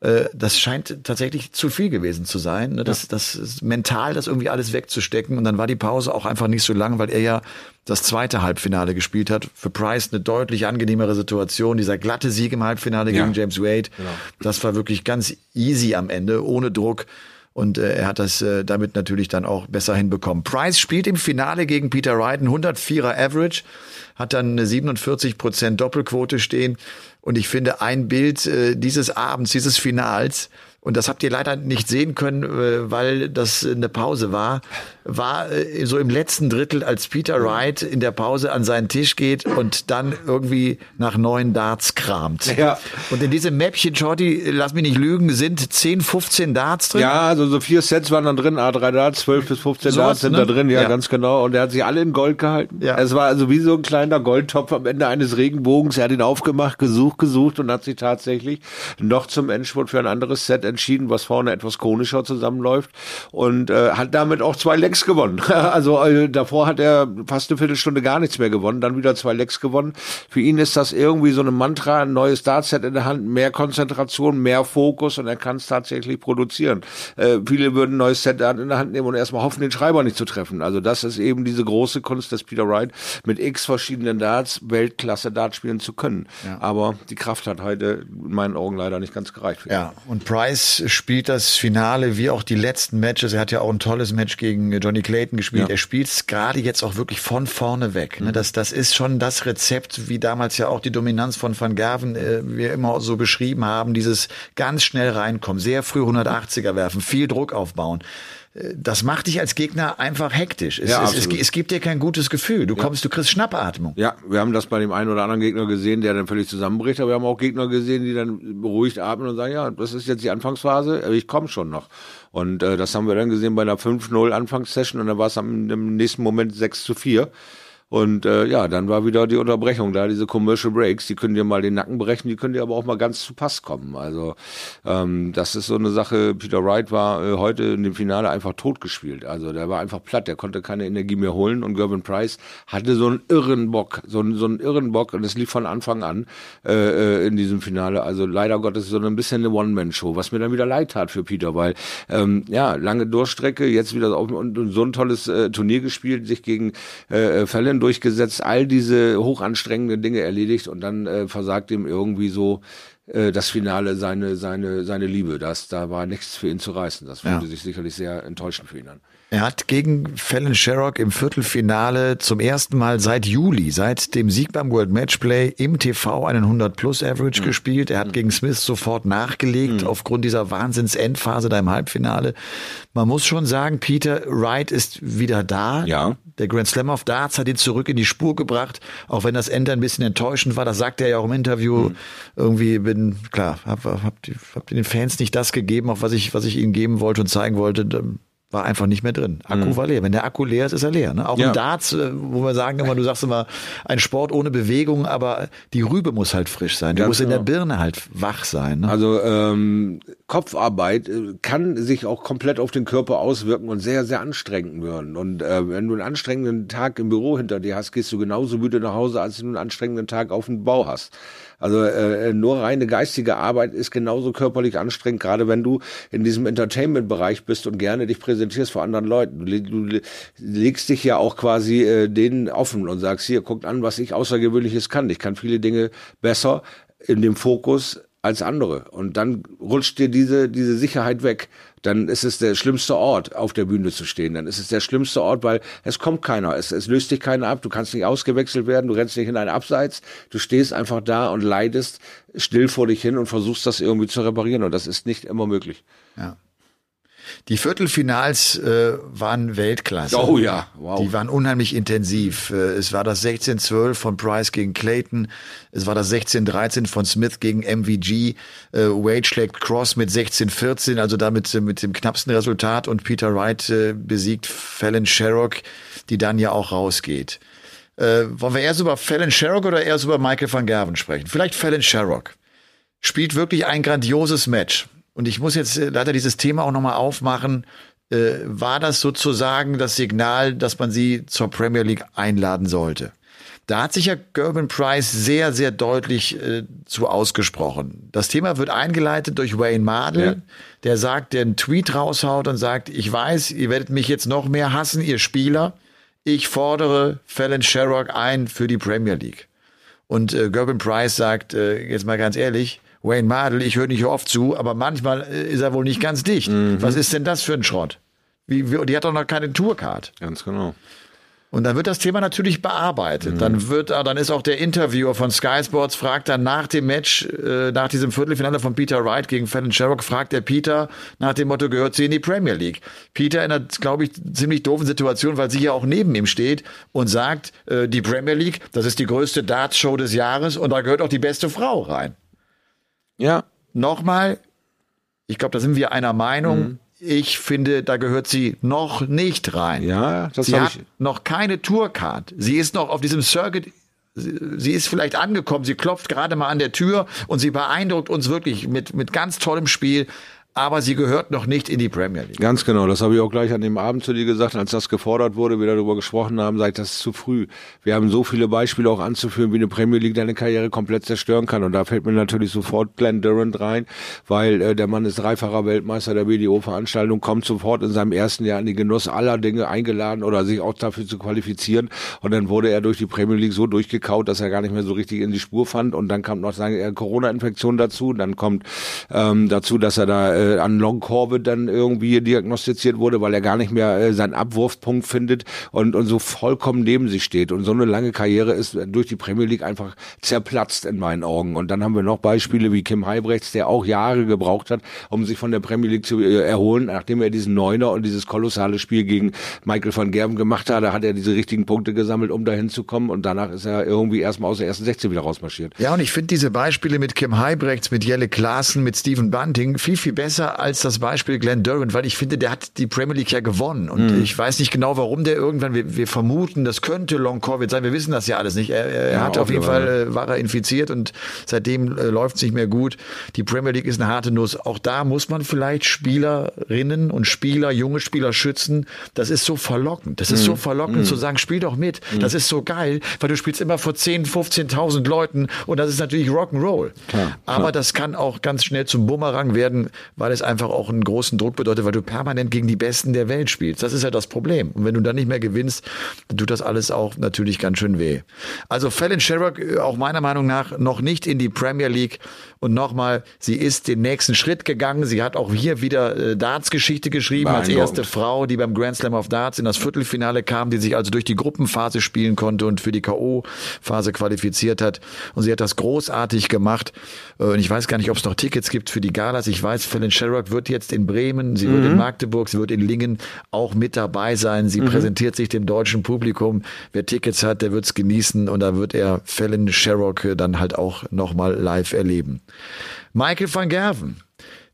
[0.00, 2.74] Äh, das scheint tatsächlich zu viel gewesen zu sein.
[2.74, 2.84] Ne?
[2.84, 3.08] Das, ja.
[3.10, 5.36] das ist mental, das irgendwie alles wegzustecken.
[5.38, 7.42] Und dann war die Pause auch einfach nicht so lang, weil er ja
[7.84, 9.48] das zweite Halbfinale gespielt hat.
[9.54, 11.76] Für Price eine deutlich angenehmere Situation.
[11.76, 13.22] Dieser glatte Sieg im Halbfinale ja.
[13.22, 13.90] gegen James Wade.
[13.96, 14.10] Genau.
[14.40, 17.06] Das war wirklich ganz easy am Ende, ohne Druck.
[17.58, 20.44] Und äh, er hat das äh, damit natürlich dann auch besser hinbekommen.
[20.44, 23.64] Price spielt im Finale gegen Peter Wright 104er Average,
[24.14, 26.76] hat dann eine 47 Prozent Doppelquote stehen.
[27.20, 31.56] Und ich finde ein Bild äh, dieses Abends, dieses Finals, und das habt ihr leider
[31.56, 34.60] nicht sehen können, äh, weil das eine Pause war,
[35.04, 39.16] war äh, so im letzten Drittel, als Peter Wright in der Pause an seinen Tisch
[39.16, 42.56] geht und dann irgendwie nach neuen Darts kramt.
[42.56, 42.78] Ja.
[43.10, 47.00] Und in diesem Mäppchen, Shorty, lass mich nicht lügen, sind 10, 15 Darts drin.
[47.00, 50.20] Ja, also so vier Sets waren da drin, A3 Darts, 12 bis 15 so Darts
[50.20, 50.38] sind ne?
[50.38, 51.44] da drin, ja, ja, ganz genau.
[51.44, 52.78] Und er hat sie alle in Gold gehalten.
[52.82, 52.96] Ja.
[52.98, 55.98] Es war also wie so ein kleiner Goldtopf am Ende eines Regenbogens.
[55.98, 58.60] Er hat ihn aufgemacht, gesucht, gesucht und hat sich tatsächlich
[59.00, 62.90] noch zum Endspurt für ein anderes Set entschieden, was vorne etwas konischer zusammenläuft
[63.32, 65.40] und äh, hat damit auch zwei Lecks gewonnen.
[65.48, 69.32] also äh, davor hat er fast eine Viertelstunde gar nichts mehr gewonnen, dann wieder zwei
[69.32, 69.92] Lecks gewonnen.
[70.28, 73.50] Für ihn ist das irgendwie so eine Mantra, ein neues Dartset in der Hand, mehr
[73.50, 76.82] Konzentration, mehr Fokus und er kann es tatsächlich produzieren.
[77.16, 80.02] Äh, viele würden ein neues Set in der Hand nehmen und erstmal hoffen, den Schreiber
[80.02, 80.62] nicht zu treffen.
[80.62, 82.92] Also das ist eben diese große Kunst des Peter Wright,
[83.24, 86.26] mit x verschiedenen Darts Weltklasse Darts spielen zu können.
[86.44, 86.58] Ja.
[86.60, 89.66] Aber die Kraft hat heute in meinen Augen leider nicht ganz gereicht.
[89.66, 93.32] ja, und Price spielt das Finale wie auch die letzten Matches.
[93.32, 95.64] Er hat ja auch ein tolles Match gegen Johnny Clayton gespielt.
[95.64, 95.70] Ja.
[95.70, 98.20] Er spielt es gerade jetzt auch wirklich von vorne weg.
[98.20, 98.28] Ne?
[98.28, 98.32] Mhm.
[98.32, 102.16] Das, das ist schon das Rezept, wie damals ja auch die Dominanz von Van Gerven
[102.16, 103.94] äh, wir immer so beschrieben haben.
[103.94, 108.02] Dieses ganz schnell reinkommen, sehr früh 180er werfen, viel Druck aufbauen
[108.76, 110.78] das macht dich als Gegner einfach hektisch.
[110.78, 112.66] Es, ja, es, es, es, gibt dir kein gutes Gefühl.
[112.66, 113.92] Du kommst, du kriegst Schnappatmung.
[113.96, 117.00] Ja, wir haben das bei dem einen oder anderen Gegner gesehen, der dann völlig zusammenbricht,
[117.00, 120.08] aber wir haben auch Gegner gesehen, die dann beruhigt atmen und sagen, ja, das ist
[120.08, 121.88] jetzt die Anfangsphase, ich komme schon noch.
[122.30, 125.36] Und äh, das haben wir dann gesehen bei einer 5-0 Anfangssession und dann war es
[125.36, 127.30] im nächsten Moment 6 zu 4.
[127.90, 131.44] Und äh, ja, dann war wieder die Unterbrechung da, diese Commercial Breaks, die können dir
[131.44, 133.96] mal den Nacken brechen, die können dir aber auch mal ganz zu Pass kommen.
[133.96, 134.34] Also
[134.84, 138.52] ähm, das ist so eine Sache, Peter Wright war äh, heute in dem Finale einfach
[138.54, 139.24] totgespielt.
[139.24, 142.94] Also der war einfach platt, der konnte keine Energie mehr holen und Gervin Price hatte
[142.94, 146.02] so einen irren Bock, so einen, so einen irren Bock und das lief von Anfang
[146.02, 146.26] an
[146.66, 148.02] äh, äh, in diesem Finale.
[148.02, 151.24] Also leider Gottes so ein bisschen eine One-Man-Show, was mir dann wieder leid tat für
[151.24, 151.72] Peter, weil
[152.10, 156.26] ähm, ja, lange Durchstrecke, jetzt wieder auf, und, und so ein tolles äh, Turnier gespielt,
[156.26, 156.72] sich gegen
[157.08, 162.60] äh, Fallon durchgesetzt, all diese hochanstrengenden Dinge erledigt und dann äh, versagt ihm irgendwie so
[163.06, 165.38] äh, das Finale seine seine seine Liebe.
[165.38, 167.06] Das da war nichts für ihn zu reißen.
[167.06, 167.50] Das fühlte ja.
[167.50, 169.00] sich sicherlich sehr enttäuschend für ihn an.
[169.30, 174.52] Er hat gegen Fallon Sherrock im Viertelfinale zum ersten Mal seit Juli, seit dem Sieg
[174.52, 177.44] beim World Matchplay im TV einen 100 Plus Average mhm.
[177.44, 177.90] gespielt.
[177.90, 178.12] Er hat mhm.
[178.12, 179.86] gegen Smith sofort nachgelegt mhm.
[179.86, 182.32] aufgrund dieser Wahnsinns-Endphase da im Halbfinale.
[182.94, 185.84] Man muss schon sagen, Peter Wright ist wieder da.
[185.84, 186.16] Ja.
[186.38, 189.50] Der Grand Slam of Darts hat ihn zurück in die Spur gebracht, auch wenn das
[189.50, 190.64] Ende ein bisschen enttäuschend war.
[190.64, 191.90] Das sagt er ja auch im Interview.
[191.90, 191.96] Mhm.
[192.34, 194.14] Irgendwie bin, klar, hab, hab,
[194.54, 197.26] hab den Fans nicht das gegeben, auch was ich, was ich ihnen geben wollte und
[197.26, 197.84] zeigen wollte
[198.50, 199.40] war einfach nicht mehr drin.
[199.44, 199.76] Akku mhm.
[199.76, 200.02] war leer.
[200.02, 201.12] Wenn der Akku leer ist, ist er leer.
[201.12, 201.28] Ne?
[201.28, 201.48] Auch ja.
[201.48, 203.46] im Darts, äh, wo wir sagen immer, du sagst immer,
[203.84, 206.96] ein Sport ohne Bewegung, aber die Rübe muss halt frisch sein.
[206.96, 207.26] Die Ganz muss genau.
[207.26, 207.58] in der genau.
[207.66, 208.80] Birne halt wach sein.
[208.80, 208.88] Ne?
[208.88, 214.20] Also ähm, Kopfarbeit äh, kann sich auch komplett auf den Körper auswirken und sehr, sehr
[214.20, 215.18] anstrengend werden.
[215.18, 218.56] Und äh, wenn du einen anstrengenden Tag im Büro hinter dir hast, gehst du genauso
[218.56, 221.12] müde nach Hause, als du einen anstrengenden Tag auf dem Bau hast.
[221.58, 225.80] Also äh, nur reine geistige Arbeit ist genauso körperlich anstrengend, gerade wenn du
[226.10, 228.37] in diesem Entertainment-Bereich bist und gerne dich präsentierst
[228.70, 229.46] vor anderen Leuten.
[229.46, 230.00] Du, du
[230.38, 234.14] legst dich ja auch quasi äh, denen offen und sagst, hier, guckt an, was ich
[234.14, 235.10] Außergewöhnliches kann.
[235.10, 236.62] Ich kann viele Dinge besser
[237.06, 238.86] in dem Fokus als andere.
[238.90, 241.48] Und dann rutscht dir diese, diese Sicherheit weg.
[241.82, 244.34] Dann ist es der schlimmste Ort, auf der Bühne zu stehen.
[244.34, 246.56] Dann ist es der schlimmste Ort, weil es kommt keiner.
[246.56, 247.62] Es, es löst dich keiner ab.
[247.62, 248.88] Du kannst nicht ausgewechselt werden.
[248.88, 250.02] Du rennst nicht in ein Abseits.
[250.30, 252.00] Du stehst einfach da und leidest
[252.34, 254.64] still vor dich hin und versuchst das irgendwie zu reparieren.
[254.64, 255.84] Und das ist nicht immer möglich.
[256.16, 256.36] Ja.
[257.48, 260.16] Die Viertelfinals äh, waren Weltklasse.
[260.18, 261.00] Oh ja, wow.
[261.00, 262.50] Die waren unheimlich intensiv.
[262.50, 265.28] Äh, es war das 16-12 von Price gegen Clayton.
[265.72, 268.34] Es war das 16-13 von Smith gegen MVG.
[268.72, 272.88] Äh, Wade schlägt Cross mit 16-14, also damit äh, mit dem knappsten Resultat.
[272.88, 275.56] Und Peter Wright äh, besiegt Fallon Sherrock,
[276.10, 277.40] die dann ja auch rausgeht.
[277.96, 281.26] Äh, wollen wir erst über Fallon Sherrock oder erst über Michael van Gerven sprechen?
[281.26, 282.34] Vielleicht Fallon Sherrock.
[283.00, 286.94] Spielt wirklich ein grandioses Match und ich muss jetzt äh, leider dieses Thema auch nochmal
[286.94, 287.66] aufmachen.
[288.08, 293.10] Äh, war das sozusagen das Signal, dass man sie zur Premier League einladen sollte?
[293.66, 298.08] Da hat sich ja Gerben Price sehr, sehr deutlich äh, zu ausgesprochen.
[298.12, 300.42] Das Thema wird eingeleitet durch Wayne Mardell, ja.
[300.84, 304.48] der sagt, der einen Tweet raushaut und sagt, ich weiß, ihr werdet mich jetzt noch
[304.48, 305.76] mehr hassen, ihr Spieler.
[306.22, 309.48] Ich fordere Fallon Sherrock ein für die Premier League.
[310.06, 314.04] Und äh, Gerben Price sagt, äh, jetzt mal ganz ehrlich, Wayne Mardell, ich höre nicht
[314.04, 316.50] oft zu, aber manchmal äh, ist er wohl nicht ganz dicht.
[316.50, 316.80] Mhm.
[316.80, 317.98] Was ist denn das für ein Schrott?
[318.46, 320.12] Wie, wie, die hat doch noch keine Tourcard.
[320.20, 320.74] Ganz genau.
[321.50, 323.36] Und dann wird das Thema natürlich bearbeitet.
[323.36, 323.38] Mhm.
[323.38, 326.86] Dann wird, äh, dann ist auch der Interviewer von Sky Sports fragt dann nach dem
[326.86, 331.32] Match, äh, nach diesem Viertelfinale von Peter Wright gegen Fallon Sherrock, fragt der Peter nach
[331.32, 332.82] dem Motto, gehört sie in die Premier League?
[333.14, 336.64] Peter in einer, glaube ich, ziemlich doofen Situation, weil sie ja auch neben ihm steht
[336.92, 340.82] und sagt, äh, die Premier League, das ist die größte Darts-Show des Jahres und da
[340.82, 342.14] gehört auch die beste Frau rein.
[343.18, 343.44] Ja.
[343.74, 344.38] Nochmal,
[345.26, 346.58] ich glaube, da sind wir einer Meinung.
[346.58, 346.78] Mhm.
[347.00, 349.82] Ich finde, da gehört sie noch nicht rein.
[349.84, 350.82] Ja, das sie hat ich.
[350.98, 352.34] noch keine Tourcard.
[352.36, 353.72] Sie ist noch auf diesem Circuit.
[354.14, 355.64] Sie ist vielleicht angekommen.
[355.64, 359.38] Sie klopft gerade mal an der Tür und sie beeindruckt uns wirklich mit, mit ganz
[359.38, 360.08] tollem Spiel.
[360.58, 362.40] Aber sie gehört noch nicht in die Premier League.
[362.40, 364.88] Ganz genau, das habe ich auch gleich an dem Abend zu dir gesagt, als das
[364.88, 367.46] gefordert wurde, wir darüber gesprochen haben, sage ich, das ist zu früh.
[367.84, 371.46] Wir haben so viele Beispiele auch anzuführen, wie eine Premier League deine Karriere komplett zerstören
[371.46, 371.62] kann.
[371.62, 373.86] Und da fällt mir natürlich sofort Glenn Durant rein,
[374.26, 378.58] weil äh, der Mann ist dreifacher Weltmeister der BDO-Veranstaltung, kommt sofort in seinem ersten Jahr
[378.58, 381.88] in die Genuss aller Dinge eingeladen oder sich auch dafür zu qualifizieren.
[382.20, 384.82] Und dann wurde er durch die Premier League so durchgekaut, dass er gar nicht mehr
[384.82, 385.94] so richtig in die Spur fand.
[385.94, 388.12] Und dann kam noch sagen, Corona-Infektion dazu.
[388.12, 388.64] Dann kommt
[389.10, 393.40] ähm, dazu, dass er da äh, an Long Covid dann irgendwie diagnostiziert wurde, weil er
[393.40, 397.52] gar nicht mehr äh, seinen Abwurfpunkt findet und, und so vollkommen neben sich steht.
[397.52, 401.56] Und so eine lange Karriere ist durch die Premier League einfach zerplatzt in meinen Augen.
[401.56, 404.80] Und dann haben wir noch Beispiele wie Kim Heibrechts, der auch Jahre gebraucht hat,
[405.10, 408.26] um sich von der Premier League zu äh, erholen, nachdem er diesen Neuner und dieses
[408.26, 409.32] kolossale Spiel gegen
[409.64, 410.84] Michael van Gerben gemacht hat.
[410.84, 413.10] Hat er diese richtigen Punkte gesammelt, um dahin zu kommen.
[413.10, 415.74] Und danach ist er irgendwie erstmal aus der ersten 16 wieder rausmarschiert.
[415.78, 419.78] Ja, und ich finde diese Beispiele mit Kim Heibrechts, mit Jelle Klaassen, mit Stephen Bunting
[419.78, 423.14] viel, viel besser als das Beispiel Glenn Durant, weil ich finde, der hat die Premier
[423.14, 423.88] League ja gewonnen.
[423.88, 424.22] Und mhm.
[424.22, 427.82] ich weiß nicht genau, warum der irgendwann, wir, wir vermuten, das könnte Long Covid sein.
[427.82, 428.70] Wir wissen das ja alles nicht.
[428.70, 431.12] Er, er ja, hat auf jeden Fall, äh, war er infiziert und
[431.46, 432.96] seitdem äh, läuft es nicht mehr gut.
[433.36, 434.56] Die Premier League ist eine harte Nuss.
[434.56, 438.86] Auch da muss man vielleicht Spielerinnen und Spieler, junge Spieler schützen.
[439.14, 440.20] Das ist so verlockend.
[440.20, 440.46] Das ist mhm.
[440.46, 441.04] so verlockend mhm.
[441.04, 442.00] zu sagen, spiel doch mit.
[442.12, 442.20] Mhm.
[442.20, 446.00] Das ist so geil, weil du spielst immer vor 10, 15.000 Leuten und das ist
[446.00, 446.90] natürlich Rock'n'Roll.
[447.46, 451.38] Aber das kann auch ganz schnell zum Bumerang werden, weil es einfach auch einen großen
[451.38, 453.82] Druck bedeutet, weil du permanent gegen die Besten der Welt spielst.
[453.82, 454.72] Das ist ja das Problem.
[454.72, 455.88] Und wenn du dann nicht mehr gewinnst,
[456.28, 458.20] dann tut das alles auch natürlich ganz schön weh.
[458.68, 462.18] Also Fallon Sherrock, äh, auch meiner Meinung nach, noch nicht in die Premier League.
[462.60, 465.04] Und nochmal, sie ist den nächsten Schritt gegangen.
[465.04, 469.14] Sie hat auch hier wieder äh, Darts-Geschichte geschrieben als erste Frau, die beim Grand Slam
[469.14, 472.80] of Darts in das Viertelfinale kam, die sich also durch die Gruppenphase spielen konnte und
[472.80, 475.00] für die K.O.-Phase qualifiziert hat.
[475.34, 476.92] Und sie hat das großartig gemacht.
[477.38, 479.46] Äh, und ich weiß gar nicht, ob es noch Tickets gibt für die Galas.
[479.46, 481.72] Ich weiß, Fallon Sherrock wird jetzt in Bremen, sie mhm.
[481.74, 481.98] wird in mhm.
[481.98, 483.18] Magdeburg, sie wird in Lingen
[483.50, 484.68] auch mit dabei sein.
[484.68, 484.86] Sie mhm.
[484.86, 486.62] präsentiert sich dem deutschen Publikum.
[486.92, 490.76] Wer Tickets hat, der wird es genießen und da wird er Fallon Sherrock dann halt
[490.76, 492.40] auch nochmal live erleben.
[493.12, 494.22] Michael van Gerven,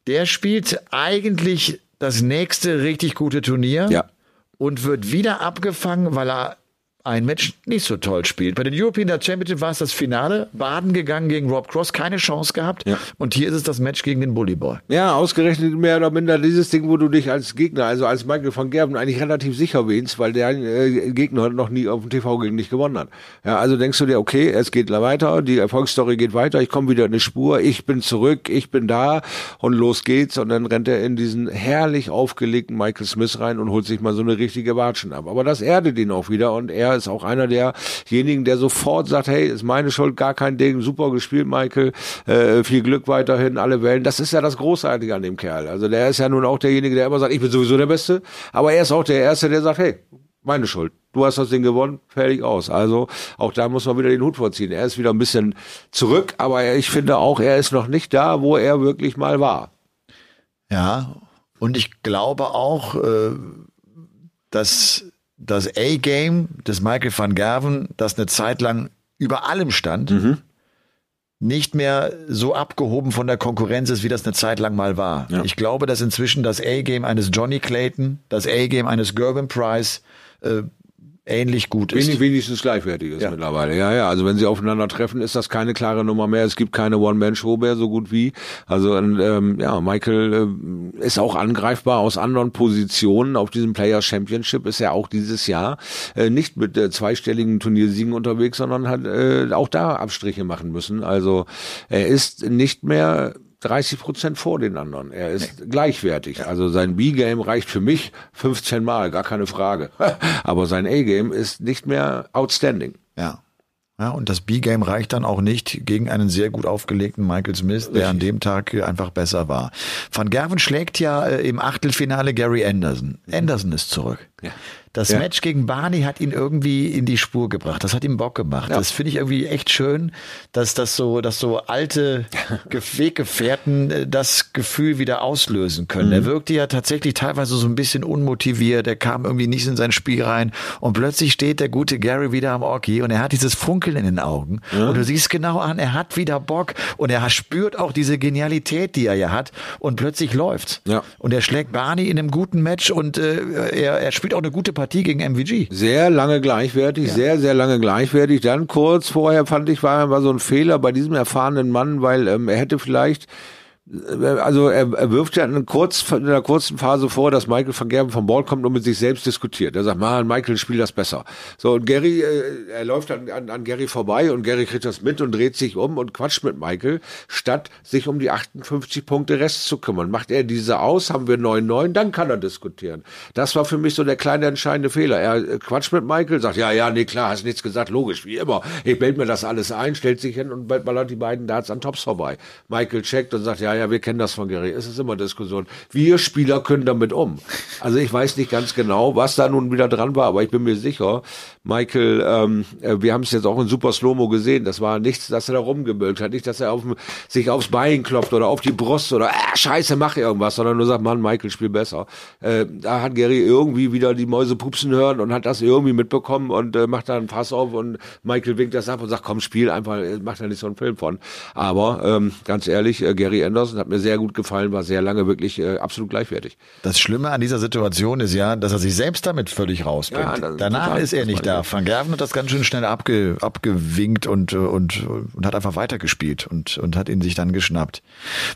[0.06, 4.10] der spielt eigentlich das nächste richtig gute Turnier ja.
[4.58, 6.56] und wird wieder abgefangen, weil er
[7.06, 8.54] ein Match nicht so toll spielt.
[8.54, 10.48] Bei den European Championship war es das Finale.
[10.54, 12.88] Baden gegangen gegen Rob Cross, keine Chance gehabt.
[12.88, 12.98] Ja.
[13.18, 14.78] Und hier ist es das Match gegen den Bully Boy.
[14.88, 18.56] Ja, ausgerechnet mehr oder minder dieses Ding, wo du dich als Gegner, also als Michael
[18.56, 22.38] van Gerben eigentlich relativ sicher wähnst, weil der äh, Gegner noch nie auf dem TV
[22.38, 23.08] gegen dich gewonnen hat.
[23.44, 26.88] Ja, also denkst du dir, okay, es geht weiter, die Erfolgsstory geht weiter, ich komme
[26.88, 29.20] wieder in eine Spur, ich bin zurück, ich bin da
[29.58, 30.38] und los geht's.
[30.38, 34.14] Und dann rennt er in diesen herrlich aufgelegten Michael Smith rein und holt sich mal
[34.14, 35.26] so eine richtige Watschen ab.
[35.28, 39.28] Aber das erdet ihn auch wieder und er ist auch einer derjenigen, der sofort sagt,
[39.28, 41.92] hey, ist meine Schuld, gar kein Ding, super gespielt, Michael,
[42.26, 44.04] äh, viel Glück weiterhin, alle Wellen.
[44.04, 45.68] Das ist ja das Großartige an dem Kerl.
[45.68, 48.22] Also der ist ja nun auch derjenige, der immer sagt, ich bin sowieso der Beste,
[48.52, 49.98] aber er ist auch der Erste, der sagt, hey,
[50.42, 50.92] meine Schuld.
[51.12, 52.70] Du hast das Ding gewonnen, fertig aus.
[52.70, 54.72] Also auch da muss man wieder den Hut vorziehen.
[54.72, 55.54] Er ist wieder ein bisschen
[55.90, 59.70] zurück, aber ich finde auch, er ist noch nicht da, wo er wirklich mal war.
[60.70, 61.16] Ja,
[61.58, 63.30] und ich glaube auch, äh,
[64.50, 65.04] dass
[65.36, 70.38] das A-Game des Michael van Gerven, das eine Zeit lang über allem stand, mhm.
[71.40, 75.26] nicht mehr so abgehoben von der Konkurrenz ist, wie das eine Zeit lang mal war.
[75.30, 75.42] Ja.
[75.44, 80.02] Ich glaube, dass inzwischen das A-Game eines Johnny Clayton, das A-Game eines Gervin Price
[80.40, 80.62] äh,
[81.26, 82.06] ähnlich gut ist.
[82.06, 83.30] Wenig, wenigstens gleichwertig ist ja.
[83.30, 83.76] mittlerweile.
[83.76, 84.08] Ja, ja.
[84.08, 86.44] Also wenn sie aufeinander treffen, ist das keine klare Nummer mehr.
[86.44, 88.32] Es gibt keine One-Man-Show mehr, so gut wie.
[88.66, 90.50] Also ähm, ja, Michael
[91.00, 93.36] äh, ist auch angreifbar aus anderen Positionen.
[93.36, 95.78] Auf diesem Players Championship ist er auch dieses Jahr
[96.14, 101.02] äh, nicht mit äh, zweistelligen Turniersiegen unterwegs, sondern hat äh, auch da Abstriche machen müssen.
[101.02, 101.46] Also
[101.88, 103.34] er ist nicht mehr
[103.64, 105.10] 30 Prozent vor den anderen.
[105.10, 105.66] Er ist nee.
[105.68, 106.46] gleichwertig.
[106.46, 109.90] Also sein B-Game reicht für mich 15 Mal, gar keine Frage.
[110.44, 112.94] Aber sein A-Game ist nicht mehr outstanding.
[113.16, 113.40] Ja.
[113.98, 117.84] Ja, und das B-Game reicht dann auch nicht gegen einen sehr gut aufgelegten Michael Smith,
[117.84, 118.08] der Richtig.
[118.08, 119.70] an dem Tag einfach besser war.
[120.12, 123.18] Van Gerven schlägt ja äh, im Achtelfinale Gary Anderson.
[123.30, 124.18] Anderson ist zurück.
[124.42, 124.50] Ja.
[124.94, 125.18] Das ja.
[125.18, 127.82] Match gegen Barney hat ihn irgendwie in die Spur gebracht.
[127.82, 128.70] Das hat ihm Bock gemacht.
[128.70, 128.76] Ja.
[128.76, 130.12] Das finde ich irgendwie echt schön,
[130.52, 132.26] dass das so, dass so alte
[132.70, 136.08] Weggefährten äh, das Gefühl wieder auslösen können.
[136.08, 136.12] Mhm.
[136.12, 138.86] Er wirkte ja tatsächlich teilweise so ein bisschen unmotiviert.
[138.86, 142.52] Er kam irgendwie nicht in sein Spiel rein und plötzlich steht der gute Gary wieder
[142.52, 144.60] am Orki und er hat dieses Funkeln in den Augen.
[144.70, 144.90] Ja.
[144.90, 148.94] Und du siehst genau an, er hat wieder Bock und er spürt auch diese Genialität,
[148.94, 150.82] die er ja hat und plötzlich läuft's.
[150.86, 151.02] Ja.
[151.18, 154.52] Und er schlägt Barney in einem guten Match und äh, er, er spielt auch eine
[154.52, 155.68] gute Partie gegen MVG.
[155.70, 157.14] Sehr lange gleichwertig, ja.
[157.14, 158.40] sehr, sehr lange gleichwertig.
[158.40, 162.28] Dann kurz vorher fand ich, war, war so ein Fehler bei diesem erfahrenen Mann, weil
[162.28, 163.26] ähm, er hätte vielleicht
[163.86, 167.90] also er, er wirft ja in, kurz, in einer kurzen Phase vor, dass Michael van
[167.90, 169.76] Gerben vom Ball kommt und mit sich selbst diskutiert.
[169.76, 171.26] Er sagt, man, Michael spielt das besser.
[171.58, 175.02] So, und Gary, äh, er läuft an, an, an Gary vorbei und Gary kriegt das
[175.02, 179.38] mit und dreht sich um und quatscht mit Michael, statt sich um die 58 Punkte
[179.38, 180.10] Rest zu kümmern.
[180.10, 183.04] Macht er diese aus, haben wir 9-9, dann kann er diskutieren.
[183.34, 185.20] Das war für mich so der kleine entscheidende Fehler.
[185.20, 188.38] Er äh, quatscht mit Michael, sagt, ja, ja, nee, klar, hast nichts gesagt, logisch, wie
[188.38, 188.62] immer.
[188.84, 191.82] Ich melde mir das alles ein, stellt sich hin und ballert die beiden Darts an
[191.82, 192.38] Tops vorbei.
[192.68, 194.70] Michael checkt und sagt, ja, ja, wir kennen das von Gary.
[194.70, 195.66] Es ist immer Diskussion.
[195.90, 197.38] Wir Spieler können damit um.
[197.80, 200.62] Also ich weiß nicht ganz genau, was da nun wieder dran war, aber ich bin
[200.64, 201.22] mir sicher,
[201.64, 205.28] Michael, ähm, äh, wir haben es jetzt auch in Super Slow-Mo gesehen, das war nichts,
[205.28, 206.82] dass er da rumgemüllt hat, nicht, dass er auf,
[207.28, 210.86] sich aufs Bein klopft oder auf die Brust oder äh, scheiße, mach irgendwas, sondern nur
[210.86, 212.06] sagt, Mann, Michael, spiel besser.
[212.40, 216.50] Äh, da hat Gary irgendwie wieder die Mäuse pupsen hören und hat das irgendwie mitbekommen
[216.50, 219.40] und äh, macht da einen Pass auf und Michael winkt das ab und sagt, komm,
[219.40, 221.18] spiel einfach, äh, macht da nicht so einen Film von.
[221.54, 225.26] Aber ähm, ganz ehrlich, äh, Gary Anderson hat mir sehr gut gefallen, war sehr lange
[225.26, 226.58] wirklich äh, absolut gleichwertig.
[226.82, 230.38] Das Schlimme an dieser Situation ist ja, dass er sich selbst damit völlig rausbringt.
[230.38, 231.62] Ja, Danach total, ist er nicht da.
[231.68, 236.46] Van Gerven hat das ganz schön schnell abge, abgewinkt und, und, und hat einfach weitergespielt
[236.46, 238.02] und, und hat ihn sich dann geschnappt.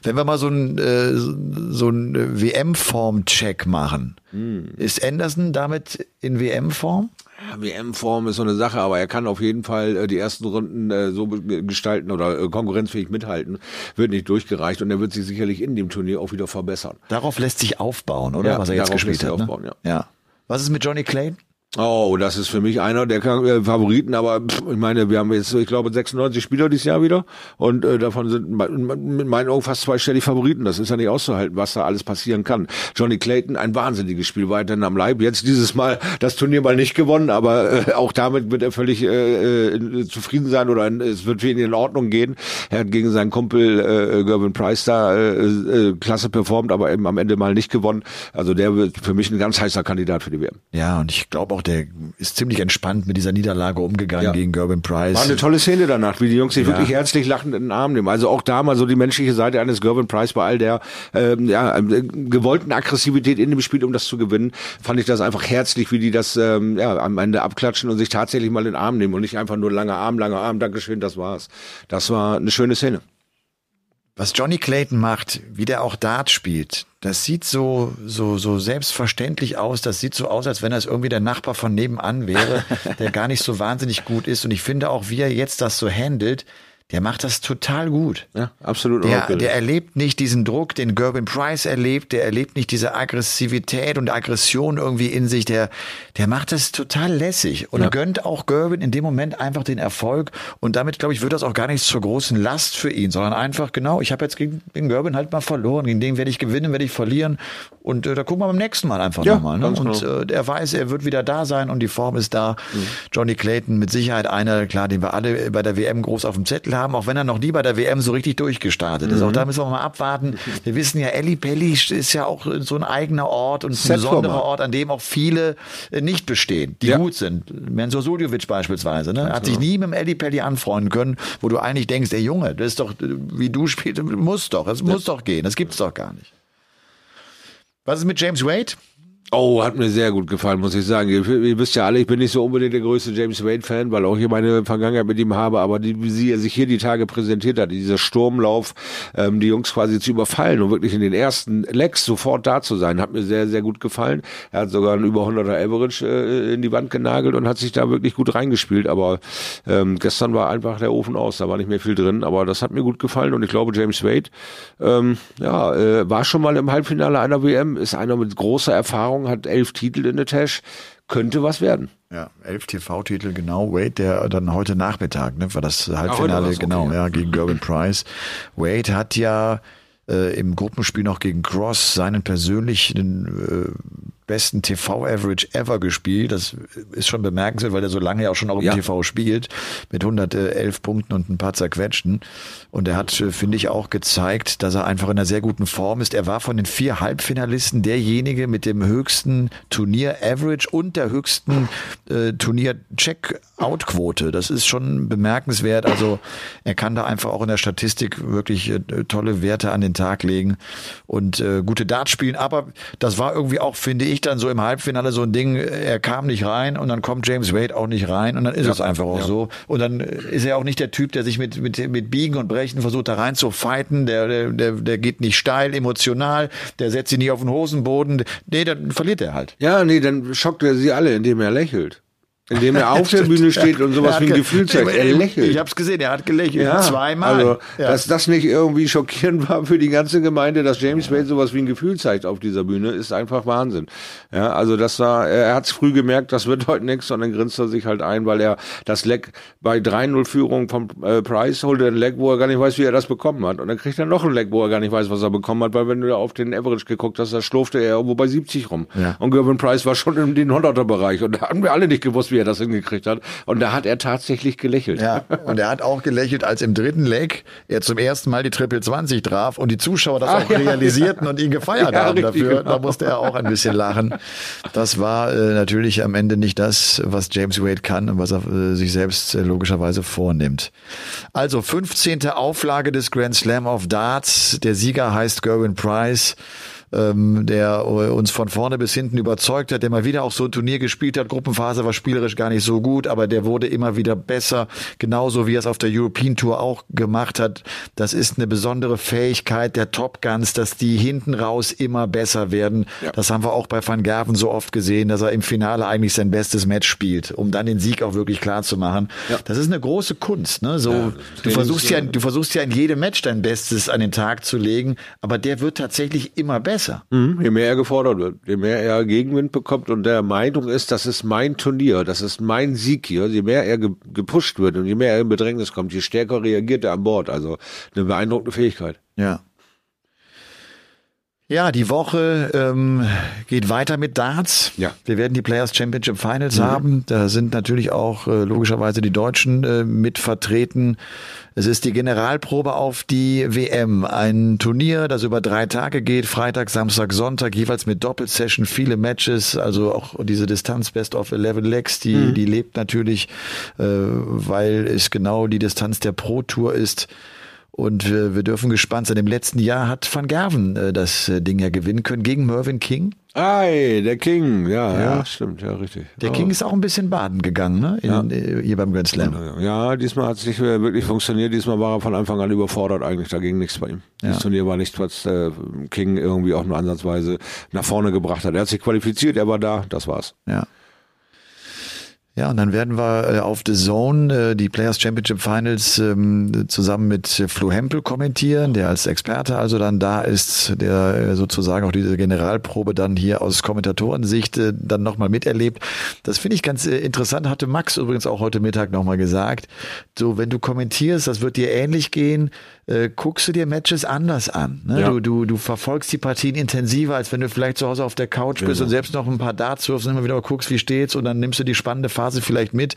[0.03, 4.75] Wenn wir mal so ein, äh, so ein WM-Form-Check machen, hm.
[4.77, 7.11] ist Anderson damit in WM-Form?
[7.57, 10.91] WM-Form ist so eine Sache, aber er kann auf jeden Fall äh, die ersten Runden
[10.91, 13.59] äh, so gestalten oder äh, konkurrenzfähig mithalten.
[13.97, 16.97] Wird nicht durchgereicht und er wird sich sicherlich in dem Turnier auch wieder verbessern.
[17.09, 18.51] Darauf lässt sich aufbauen, oder?
[18.51, 19.39] Ja, Was er jetzt gespielt hat.
[19.39, 19.45] Ne?
[19.45, 19.75] Aufbauen, ja.
[19.85, 20.09] ja.
[20.49, 21.37] Was ist mit Johnny Clayton?
[21.81, 25.33] Oh, das ist für mich einer der äh, Favoriten, aber pff, ich meine, wir haben
[25.33, 27.25] jetzt, ich glaube, 96 Spieler dieses Jahr wieder
[27.57, 30.65] und äh, davon sind mit meinen Augen fast zweistellig Favoriten.
[30.65, 32.67] Das ist ja nicht auszuhalten, was da alles passieren kann.
[32.97, 35.23] Johnny Clayton, ein wahnsinniges Spiel, weiterhin am Leib.
[35.23, 39.05] Jetzt dieses Mal das Turnier mal nicht gewonnen, aber äh, auch damit wird er völlig
[39.05, 42.35] äh, äh, zufrieden sein oder es wird für ihn in Ordnung gehen.
[42.71, 47.07] Er hat gegen seinen Kumpel äh, Gervin Price da äh, äh, klasse performt, aber eben
[47.07, 48.03] am Ende mal nicht gewonnen.
[48.33, 50.57] Also der wird für mich ein ganz heißer Kandidat für die WM.
[50.73, 51.87] Ja, und ich glaube auch der
[52.19, 54.33] ist ziemlich entspannt mit dieser Niederlage umgegangen ja.
[54.33, 55.15] gegen Gerben Price.
[55.15, 56.73] War eine tolle Szene danach, wie die Jungs sich ja.
[56.73, 58.09] wirklich herzlich lachend in den Arm nehmen.
[58.09, 60.81] Also auch da mal so die menschliche Seite eines Gerben Price bei all der
[61.15, 64.53] ähm, ja, äh, gewollten Aggressivität in dem Spiel, um das zu gewinnen,
[64.83, 68.09] fand ich das einfach herzlich, wie die das ähm, ja, am Ende abklatschen und sich
[68.09, 71.01] tatsächlich mal in den Arm nehmen und nicht einfach nur langer Arm, langer Arm, Dankeschön,
[71.01, 71.49] das war's.
[71.89, 73.01] Das war eine schöne Szene.
[74.19, 79.57] Was Johnny Clayton macht, wie der auch Dart spielt, das sieht so, so, so selbstverständlich
[79.57, 79.81] aus.
[79.81, 82.65] Das sieht so aus, als wenn das irgendwie der Nachbar von nebenan wäre,
[82.99, 84.45] der gar nicht so wahnsinnig gut ist.
[84.45, 86.45] Und ich finde auch, wie er jetzt das so handelt,
[86.91, 88.27] der macht das total gut.
[88.33, 89.05] Ja, absolut.
[89.05, 92.13] Der, der erlebt nicht diesen Druck, den Gerben Price erlebt.
[92.13, 95.45] Der erlebt nicht diese Aggressivität und Aggression irgendwie in sich.
[95.45, 95.69] Der,
[96.17, 97.91] der macht das total lässig und ja.
[97.91, 100.31] gönnt auch Gerben in dem Moment einfach den Erfolg.
[100.61, 103.35] Und damit, glaube ich, wird das auch gar nicht zur großen Last für ihn, sondern
[103.35, 105.85] einfach genau, ich habe jetzt gegen den Gerben halt mal verloren.
[105.85, 107.39] Gegen den werde ich gewinnen, werde ich verlieren.
[107.83, 109.59] Und äh, da gucken wir beim nächsten Mal einfach ja, nochmal.
[109.59, 109.67] Ne?
[109.67, 110.21] Und genau.
[110.21, 112.57] äh, er weiß, er wird wieder da sein und die Form ist da.
[112.73, 112.87] Mhm.
[113.13, 116.47] Johnny Clayton mit Sicherheit einer, klar, den wir alle bei der WM groß auf dem
[116.47, 119.21] Zettel haben, auch wenn er noch nie bei der WM so richtig durchgestartet ist.
[119.21, 119.29] Mhm.
[119.29, 120.39] Auch da müssen wir mal abwarten.
[120.65, 124.43] Wir wissen ja, Eli Pelli ist ja auch so ein eigener Ort und ein besonderer
[124.43, 125.57] Ort, an dem auch viele
[125.91, 126.97] äh, nicht bestehen, die ja.
[126.97, 127.71] gut sind.
[127.71, 129.33] Mensur Suljovic beispielsweise, ne?
[129.33, 132.55] hat sich nie mit dem Eli Pelli anfreunden können, wo du eigentlich denkst, der Junge,
[132.55, 135.93] das ist doch, wie du spielst, muss doch, es muss doch gehen, das gibt's doch
[135.93, 136.33] gar nicht.
[137.85, 138.73] Was ist mit James Wade?
[139.31, 141.11] Oh, hat mir sehr gut gefallen, muss ich sagen.
[141.11, 144.07] Ihr, ihr, wisst ja alle, ich bin nicht so unbedingt der größte James Wade-Fan, weil
[144.07, 147.05] auch hier meine Vergangenheit mit ihm habe, aber die, wie sie sich hier die Tage
[147.05, 148.73] präsentiert hat, dieser Sturmlauf,
[149.15, 152.77] ähm, die Jungs quasi zu überfallen und wirklich in den ersten Lecks sofort da zu
[152.77, 154.23] sein, hat mir sehr, sehr gut gefallen.
[154.51, 157.73] Er hat sogar einen über 100er Average äh, in die Wand genagelt und hat sich
[157.73, 159.21] da wirklich gut reingespielt, aber
[159.67, 162.63] ähm, gestern war einfach der Ofen aus, da war nicht mehr viel drin, aber das
[162.63, 164.31] hat mir gut gefallen und ich glaube, James Wade,
[164.81, 169.18] ähm, ja, äh, war schon mal im Halbfinale einer WM, ist einer mit großer Erfahrung
[169.19, 170.63] Erfahrung, hat elf Titel in der Tasche,
[171.09, 171.91] könnte was werden.
[172.11, 173.73] Ja, elf TV-Titel, genau.
[173.73, 176.95] Wade, der dann heute Nachmittag, ne, war das Halbfinale, genau, okay.
[176.95, 178.05] ja, gegen Gerben Price.
[178.57, 179.61] Wade hat ja
[180.09, 186.31] äh, im Gruppenspiel noch gegen Cross seinen persönlichen äh, besten TV-Average ever gespielt.
[186.31, 186.55] Das
[186.93, 188.75] ist schon bemerkenswert, weil er so lange ja auch schon auch im ja.
[188.75, 189.49] TV spielt,
[189.91, 192.21] mit 111 Punkten und ein paar zerquetschten.
[192.71, 196.01] Und er hat, finde ich, auch gezeigt, dass er einfach in einer sehr guten Form
[196.01, 196.15] ist.
[196.15, 201.69] Er war von den vier Halbfinalisten derjenige mit dem höchsten Turnier-Average und der höchsten
[202.11, 204.31] äh, Turnier-Check-Out-Quote.
[204.31, 205.87] Das ist schon bemerkenswert.
[205.87, 206.21] Also
[206.65, 210.23] er kann da einfach auch in der Statistik wirklich äh, tolle Werte an den Tag
[210.23, 210.59] legen
[211.07, 212.37] und äh, gute Darts spielen.
[212.37, 212.67] Aber
[212.99, 216.01] das war irgendwie auch, finde ich, nicht dann so im Halbfinale so ein Ding, er
[216.01, 218.73] kam nicht rein und dann kommt James Wade auch nicht rein und dann ist ja.
[218.73, 219.25] es einfach auch ja.
[219.25, 219.49] so.
[219.69, 222.49] Und dann ist er auch nicht der Typ, der sich mit, mit, mit Biegen und
[222.49, 224.07] Brechen versucht, da rein zu fighten.
[224.07, 226.49] Der, der, der, der geht nicht steil, emotional,
[226.81, 228.25] der setzt sich nicht auf den Hosenboden.
[228.47, 229.55] Nee, dann verliert er halt.
[229.61, 232.03] Ja, nee, dann schockt er sie alle, indem er lächelt.
[232.51, 234.89] Indem er auf der Bühne steht und sowas wie ein Gefühl zeigt.
[234.89, 235.51] Er lächelt.
[235.51, 236.65] Ich habe es gesehen, er hat gelächelt.
[236.65, 237.35] Ja, zweimal.
[237.35, 237.91] Also, ja.
[237.91, 241.59] dass das nicht irgendwie schockierend war für die ganze Gemeinde, dass James Wade sowas wie
[241.59, 243.87] ein Gefühl zeigt auf dieser Bühne, ist einfach Wahnsinn.
[244.33, 247.33] Ja, also das war, er hat es früh gemerkt, das wird heute nichts und dann
[247.33, 251.63] grinst er sich halt ein, weil er das Leck bei 3-0 Führung vom äh, Price
[251.65, 253.61] holt er ein Leck, wo er gar nicht weiß, wie er das bekommen hat.
[253.61, 255.63] Und dann kriegt er noch ein Leck, wo er gar nicht weiß, was er bekommen
[255.65, 258.71] hat, weil wenn du auf den Average geguckt hast, da schlurfte er irgendwo bei 70
[258.71, 258.87] rum.
[258.95, 259.17] Ja.
[259.19, 262.03] Und Gervin Price war schon in den 100er Bereich und da haben wir alle nicht
[262.03, 263.47] gewusst, wie er das hingekriegt hat hat.
[263.47, 265.01] Und da hat er tatsächlich gelächelt.
[265.01, 268.51] Ja, und er hat auch gelächelt, als im dritten Leg er zum ersten Mal die
[268.51, 271.31] Triple 20 traf und die Zuschauer das ah, auch ja, realisierten ja.
[271.31, 272.49] und ihn gefeiert ja, haben dafür.
[272.59, 272.63] Genau.
[272.63, 274.15] Da musste er auch ein bisschen lachen.
[274.73, 278.47] Das war äh, natürlich am Ende nicht das, was James Wade kann und was er
[278.47, 280.71] äh, sich selbst äh, logischerweise vornimmt.
[281.33, 282.29] Also 15.
[282.29, 284.59] Auflage des Grand Slam of Darts.
[284.63, 286.37] Der Sieger heißt Gerwin Price
[286.93, 290.53] ähm, der uns von vorne bis hinten überzeugt hat, der mal wieder auch so ein
[290.53, 291.29] Turnier gespielt hat.
[291.29, 294.69] Gruppenphase war spielerisch gar nicht so gut, aber der wurde immer wieder besser,
[294.99, 297.63] genauso wie er es auf der European Tour auch gemacht hat.
[297.97, 302.87] Das ist eine besondere Fähigkeit der Top Guns, dass die hinten raus immer besser werden.
[303.03, 303.13] Ja.
[303.13, 306.15] Das haben wir auch bei Van Gerven so oft gesehen, dass er im Finale eigentlich
[306.15, 309.09] sein bestes Match spielt, um dann den Sieg auch wirklich klar zu machen.
[309.29, 309.39] Ja.
[309.45, 310.63] Das ist eine große Kunst.
[310.63, 310.79] Ne?
[310.79, 311.13] So, ja,
[311.43, 314.57] du versuchst ja, du versuchst ja in jedem Match dein Bestes an den Tag zu
[314.57, 317.03] legen, aber der wird tatsächlich immer besser besser.
[317.11, 320.91] Mhm, je mehr er gefordert wird, je mehr er Gegenwind bekommt und der Meinung ist,
[320.91, 324.77] das ist mein Turnier, das ist mein Sieg hier, je mehr er ge gepusht wird
[324.77, 327.31] und je mehr er in Bedrängnis kommt, je stärker reagiert er an Bord.
[327.31, 327.59] Also
[327.95, 329.01] eine beeindruckende Fähigkeit.
[329.17, 329.41] Ja.
[331.51, 333.09] Ja, die Woche ähm,
[333.47, 334.73] geht weiter mit Darts.
[334.77, 334.95] Ja.
[335.07, 336.63] Wir werden die Players Championship Finals mhm.
[336.63, 337.05] haben.
[337.07, 340.99] Da sind natürlich auch äh, logischerweise die Deutschen äh, mit vertreten.
[341.55, 344.05] Es ist die Generalprobe auf die WM.
[344.05, 346.27] Ein Turnier, das über drei Tage geht.
[346.27, 349.57] Freitag, Samstag, Sonntag, jeweils mit Doppelsession, viele Matches.
[349.57, 352.35] Also auch diese Distanz Best of 11 Legs, die, mhm.
[352.35, 353.27] die lebt natürlich,
[353.79, 357.09] äh, weil es genau die Distanz der Pro Tour ist.
[357.79, 359.17] Und wir, wir dürfen gespannt sein.
[359.19, 362.81] Im letzten Jahr hat Van Gerven äh, das äh, Ding ja gewinnen können gegen Mervyn
[362.81, 363.15] King.
[363.35, 366.07] Ei, der King, ja, ja, ja stimmt, ja, richtig.
[366.21, 366.33] Der oh.
[366.33, 367.99] King ist auch ein bisschen baden gegangen, ne?
[368.03, 368.25] In, ja.
[368.25, 369.61] Äh, hier beim Grand Slam.
[369.61, 371.53] Ja, diesmal hat es nicht wirklich funktioniert.
[371.55, 373.29] Diesmal war er von Anfang an überfordert eigentlich.
[373.29, 374.03] Da ging nichts bei ihm.
[374.23, 374.31] Ja.
[374.31, 375.53] Das Turnier war nichts, was äh,
[375.91, 377.39] King irgendwie auch nur ansatzweise
[377.71, 378.55] nach vorne gebracht hat.
[378.55, 380.35] Er hat sich qualifiziert, er war da, das war's.
[380.49, 380.67] Ja.
[382.39, 386.67] Ja, und dann werden wir äh, auf The Zone äh, die Players Championship Finals ähm,
[386.69, 391.85] zusammen mit Flo Hempel kommentieren, der als Experte also dann da ist, der äh, sozusagen
[391.85, 395.83] auch diese Generalprobe dann hier aus Kommentatorensicht dann nochmal miterlebt.
[396.23, 399.67] Das finde ich ganz interessant, hatte Max übrigens auch heute Mittag nochmal gesagt.
[400.17, 402.51] So, wenn du kommentierst, das wird dir ähnlich gehen,
[402.89, 404.81] äh, guckst du dir Matches anders an.
[404.87, 405.01] Ne?
[405.01, 405.11] Ja.
[405.11, 408.27] Du, du, du verfolgst die Partien intensiver, als wenn du vielleicht zu Hause auf der
[408.27, 408.85] Couch bist genau.
[408.85, 411.39] und selbst noch ein paar Darts wirfst und immer wieder guckst, wie steht's und dann
[411.39, 412.97] nimmst du die spannende Phase vielleicht mit.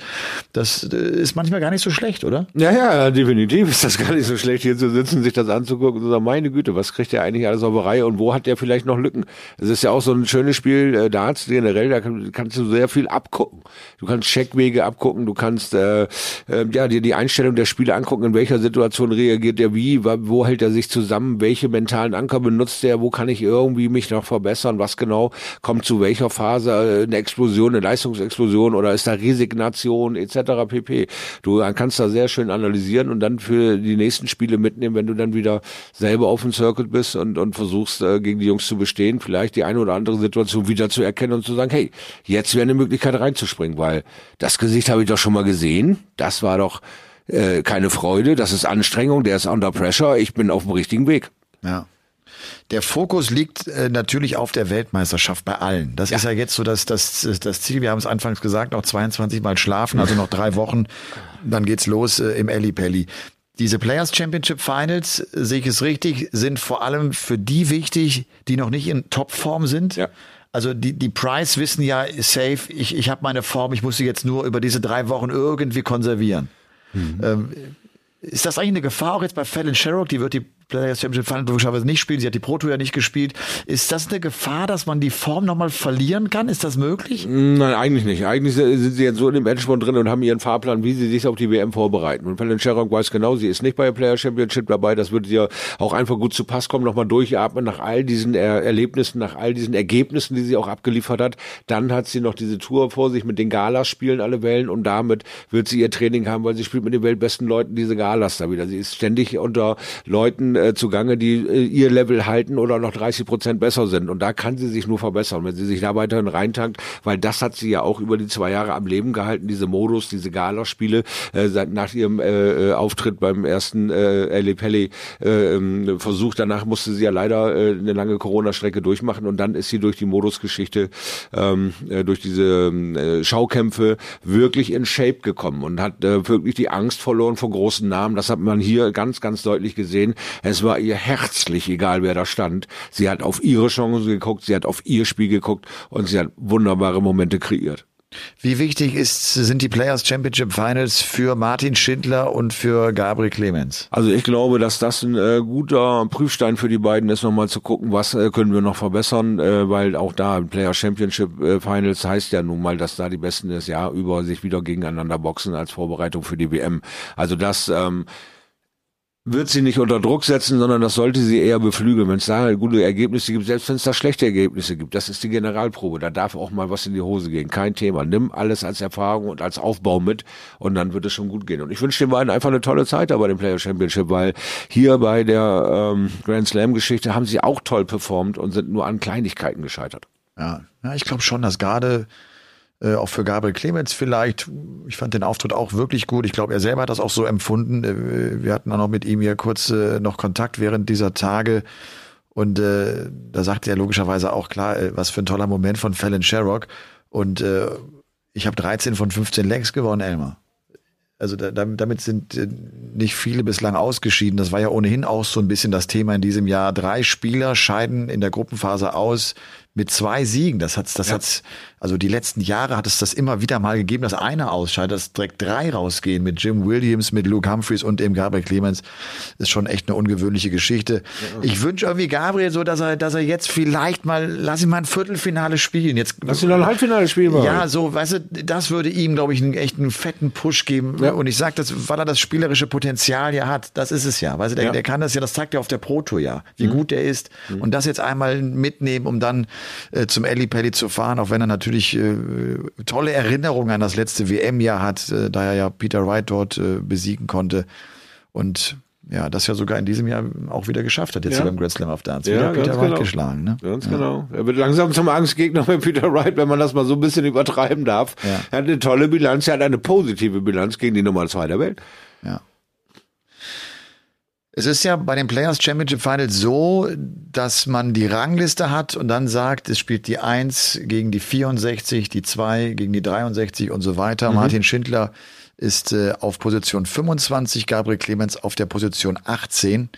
[0.54, 2.48] Das äh, ist manchmal gar nicht so schlecht, oder?
[2.56, 6.00] Ja, ja, definitiv ist das gar nicht so schlecht, hier zu sitzen, sich das anzugucken
[6.00, 8.34] und zu sagen, meine Güte, was kriegt der eigentlich alles auf der Reihe und wo
[8.34, 9.26] hat der vielleicht noch Lücken?
[9.58, 12.70] Es ist ja auch so ein schönes Spiel, äh, Darts generell, da kann, kannst du
[12.70, 13.62] sehr viel abgucken.
[14.00, 16.08] Du kannst Checkwege abgucken, du kannst äh, äh,
[16.72, 20.45] ja dir die Einstellung der Spieler angucken, in welcher Situation reagiert der wie wie, wo
[20.45, 24.23] hält er sich zusammen, welche mentalen Anker benutzt er, wo kann ich irgendwie mich noch
[24.23, 25.32] verbessern, was genau
[25.63, 30.67] kommt zu welcher Phase, äh, eine Explosion, eine Leistungsexplosion oder ist da Resignation etc.
[30.67, 31.07] pp.
[31.41, 35.15] Du kannst da sehr schön analysieren und dann für die nächsten Spiele mitnehmen, wenn du
[35.15, 35.61] dann wieder
[35.93, 39.55] selber auf dem Circuit bist und, und versuchst äh, gegen die Jungs zu bestehen, vielleicht
[39.55, 41.89] die eine oder andere Situation wieder zu erkennen und zu sagen, hey,
[42.25, 44.03] jetzt wäre eine Möglichkeit reinzuspringen, weil
[44.38, 46.82] das Gesicht habe ich doch schon mal gesehen, das war doch
[47.32, 51.07] äh, keine Freude, das ist Anstrengung, der ist under pressure, ich bin auf dem richtigen
[51.07, 51.32] Weg.
[51.63, 51.86] Ja.
[52.71, 55.95] Der Fokus liegt äh, natürlich auf der Weltmeisterschaft bei allen.
[55.95, 56.17] Das ja.
[56.17, 57.82] ist ja jetzt so das, das, das Ziel.
[57.82, 60.86] Wir haben es anfangs gesagt, noch 22 Mal schlafen, also noch drei Wochen.
[61.43, 63.07] Dann geht's los äh, im Pelli.
[63.59, 68.25] Diese Players Championship Finals, äh, sehe ich es richtig, sind vor allem für die wichtig,
[68.47, 69.97] die noch nicht in Topform sind.
[69.97, 70.09] Ja.
[70.53, 74.05] Also die, die Price wissen ja safe, ich, ich habe meine Form, ich muss sie
[74.05, 76.49] jetzt nur über diese drei Wochen irgendwie konservieren.
[76.94, 77.20] Mhm.
[77.24, 77.54] Ähm,
[78.22, 80.10] ist das eigentlich eine Gefahr auch jetzt bei Fallon Sherrock?
[80.10, 82.19] Die wird die Players Championship Final logischerweise nicht spielen.
[82.19, 83.34] Sie hat die Pro Tour ja nicht gespielt.
[83.65, 86.49] Ist das eine Gefahr, dass man die Form nochmal verlieren kann?
[86.49, 87.28] Ist das möglich?
[87.30, 88.26] Nein, eigentlich nicht.
[88.26, 91.09] Eigentlich sind sie jetzt so in dem Endspurt drin und haben ihren Fahrplan, wie sie
[91.09, 92.26] sich auf die WM vorbereiten.
[92.26, 94.95] Und Fallon Sherrock weiß genau, sie ist nicht bei der Player Championship dabei.
[94.95, 98.63] Das würde ihr auch einfach gut zu Pass kommen, nochmal durchatmen nach all diesen er
[98.63, 101.38] Erlebnissen, nach all diesen Ergebnissen, die sie auch abgeliefert hat.
[101.67, 104.84] Dann hat sie noch diese Tour vor sich mit den Galas spielen alle Wellen und
[104.84, 108.38] damit wird sie ihr Training haben, weil sie spielt mit den weltbesten Leuten diese Galas
[108.38, 108.67] da wieder.
[108.67, 113.26] Sie ist ständig unter Leuten äh, zugange, die äh, ihr Level halten oder noch 30
[113.26, 114.09] Prozent besser sind.
[114.09, 117.41] Und da kann sie sich nur verbessern, wenn sie sich da weiterhin reintankt, weil das
[117.41, 121.03] hat sie ja auch über die zwei Jahre am Leben gehalten, diese Modus, diese Galaspiele,
[121.34, 124.89] äh, seit nach ihrem äh, äh Auftritt beim ersten äh, Ellie Pelli
[125.22, 126.36] äh, ähm, Versuch.
[126.36, 129.97] Danach musste sie ja leider äh, eine lange Corona-Strecke durchmachen und dann ist sie durch
[129.97, 130.89] die Modusgeschichte,
[131.34, 136.70] ähm, äh, durch diese äh, Schaukämpfe wirklich in Shape gekommen und hat äh, wirklich die
[136.70, 138.16] Angst verloren vor großen Namen.
[138.16, 140.16] Das hat man hier ganz, ganz deutlich gesehen.
[140.42, 142.68] Es war ihr herzlich egal, wer da stand.
[142.89, 146.32] Sie hat auf ihre Chance geguckt, sie hat auf ihr Spiel geguckt und sie hat
[146.36, 147.86] wunderbare Momente kreiert.
[148.42, 153.88] Wie wichtig ist, sind die Players Championship Finals für Martin Schindler und für Gabriel Clemens?
[153.89, 157.62] Also ich glaube, dass das ein äh, guter Prüfstein für die beiden ist, nochmal zu
[157.62, 162.04] gucken, was äh, können wir noch verbessern, äh, weil auch da Player Championship äh, Finals
[162.04, 165.54] heißt ja nun mal, dass da die Besten des Jahr über sich wieder gegeneinander boxen
[165.54, 166.82] als Vorbereitung für die WM.
[167.16, 168.06] Also das ähm,
[169.24, 172.09] wird sie nicht unter Druck setzen, sondern das sollte sie eher beflügeln.
[172.09, 175.22] Wenn es da gute Ergebnisse gibt, selbst wenn es da schlechte Ergebnisse gibt, das ist
[175.24, 175.99] die Generalprobe.
[175.99, 177.47] Da darf auch mal was in die Hose gehen.
[177.47, 178.03] Kein Thema.
[178.03, 180.26] Nimm alles als Erfahrung und als Aufbau mit
[180.57, 181.61] und dann wird es schon gut gehen.
[181.61, 184.34] Und ich wünsche den beiden einfach eine tolle Zeit da bei dem Player Championship, weil
[184.69, 188.88] hier bei der ähm, Grand Slam Geschichte haben sie auch toll performt und sind nur
[188.88, 190.07] an Kleinigkeiten gescheitert.
[190.36, 192.07] Ja, ja ich glaube schon, dass gerade
[192.82, 194.49] äh, auch für Gabriel Clemens vielleicht.
[194.88, 196.25] Ich fand den Auftritt auch wirklich gut.
[196.25, 197.84] Ich glaube, er selber hat das auch so empfunden.
[197.84, 201.63] Äh, wir hatten auch noch mit ihm hier kurz äh, noch Kontakt während dieser Tage.
[202.29, 205.93] Und äh, da sagte er logischerweise auch klar, äh, was für ein toller Moment von
[205.93, 206.67] Fallon Sherrock.
[207.09, 207.67] Und äh,
[208.34, 210.38] ich habe 13 von 15 Legs gewonnen, Elmar.
[211.19, 212.47] Also da, damit sind äh,
[212.95, 214.38] nicht viele bislang ausgeschieden.
[214.38, 216.73] Das war ja ohnehin auch so ein bisschen das Thema in diesem Jahr.
[216.73, 219.36] Drei Spieler scheiden in der Gruppenphase aus
[219.74, 220.59] mit zwei Siegen.
[220.59, 221.15] Das hat's, das ja.
[221.15, 221.43] hat's,
[221.80, 225.13] also die letzten Jahre hat es das immer wieder mal gegeben, dass einer ausscheidet, dass
[225.13, 228.84] direkt drei rausgehen mit Jim Williams, mit Luke Humphreys und eben Gabriel Clemens.
[229.38, 230.95] Ist schon echt eine ungewöhnliche Geschichte.
[230.95, 231.39] Ja.
[231.43, 234.78] Ich wünsche irgendwie Gabriel so, dass er, dass er jetzt vielleicht mal, lass ihn mal
[234.78, 235.95] ein Viertelfinale spielen.
[235.95, 237.41] Jetzt, lass ihn noch ein Halbfinale spielen.
[237.41, 240.97] Ja, so, weißt du, das würde ihm, glaube ich, einen echten fetten Push geben.
[241.01, 241.13] Ja.
[241.13, 243.72] Und ich sage das, weil er das spielerische Potenzial ja hat.
[243.76, 244.38] Das ist es ja.
[244.38, 246.43] Weißt du, der, der kann das ja, das zeigt er auf der Pro Tour ja,
[246.57, 246.72] wie mhm.
[246.72, 247.30] gut er ist.
[247.47, 247.61] Mhm.
[247.61, 249.47] Und das jetzt einmal mitnehmen, um dann
[249.91, 252.16] äh, zum Elli Pelli zu fahren, auch wenn er natürlich äh,
[252.86, 256.80] tolle Erinnerungen an das letzte WM-Jahr hat, äh, da er ja Peter Wright dort äh,
[256.82, 257.66] besiegen konnte.
[258.32, 258.78] Und
[259.09, 261.43] ja, das ja sogar in diesem Jahr auch wieder geschafft hat, jetzt ja.
[261.43, 262.32] beim Grand Slam of Dance.
[262.32, 262.99] Wieder ja, Peter Wright genau.
[262.99, 263.43] geschlagen.
[263.43, 263.57] Ne?
[263.62, 263.91] Ganz ja.
[263.91, 264.28] genau.
[264.32, 267.26] Er wird langsam zum Angstgegner mit Peter Wright, wenn man das mal so ein bisschen
[267.26, 268.16] übertreiben darf.
[268.24, 268.39] Ja.
[268.51, 271.59] Er hat eine tolle Bilanz, er hat eine positive Bilanz gegen die Nummer zwei der
[271.59, 271.82] Welt.
[272.24, 272.41] Ja.
[274.54, 279.08] Es ist ja bei den Players Championship Finals so, dass man die Rangliste hat und
[279.08, 283.82] dann sagt, es spielt die 1 gegen die 64, die 2 gegen die 63 und
[283.82, 284.30] so weiter.
[284.30, 284.36] Mhm.
[284.36, 285.14] Martin Schindler
[285.56, 289.89] ist äh, auf Position 25, Gabriel Clemens auf der Position 18.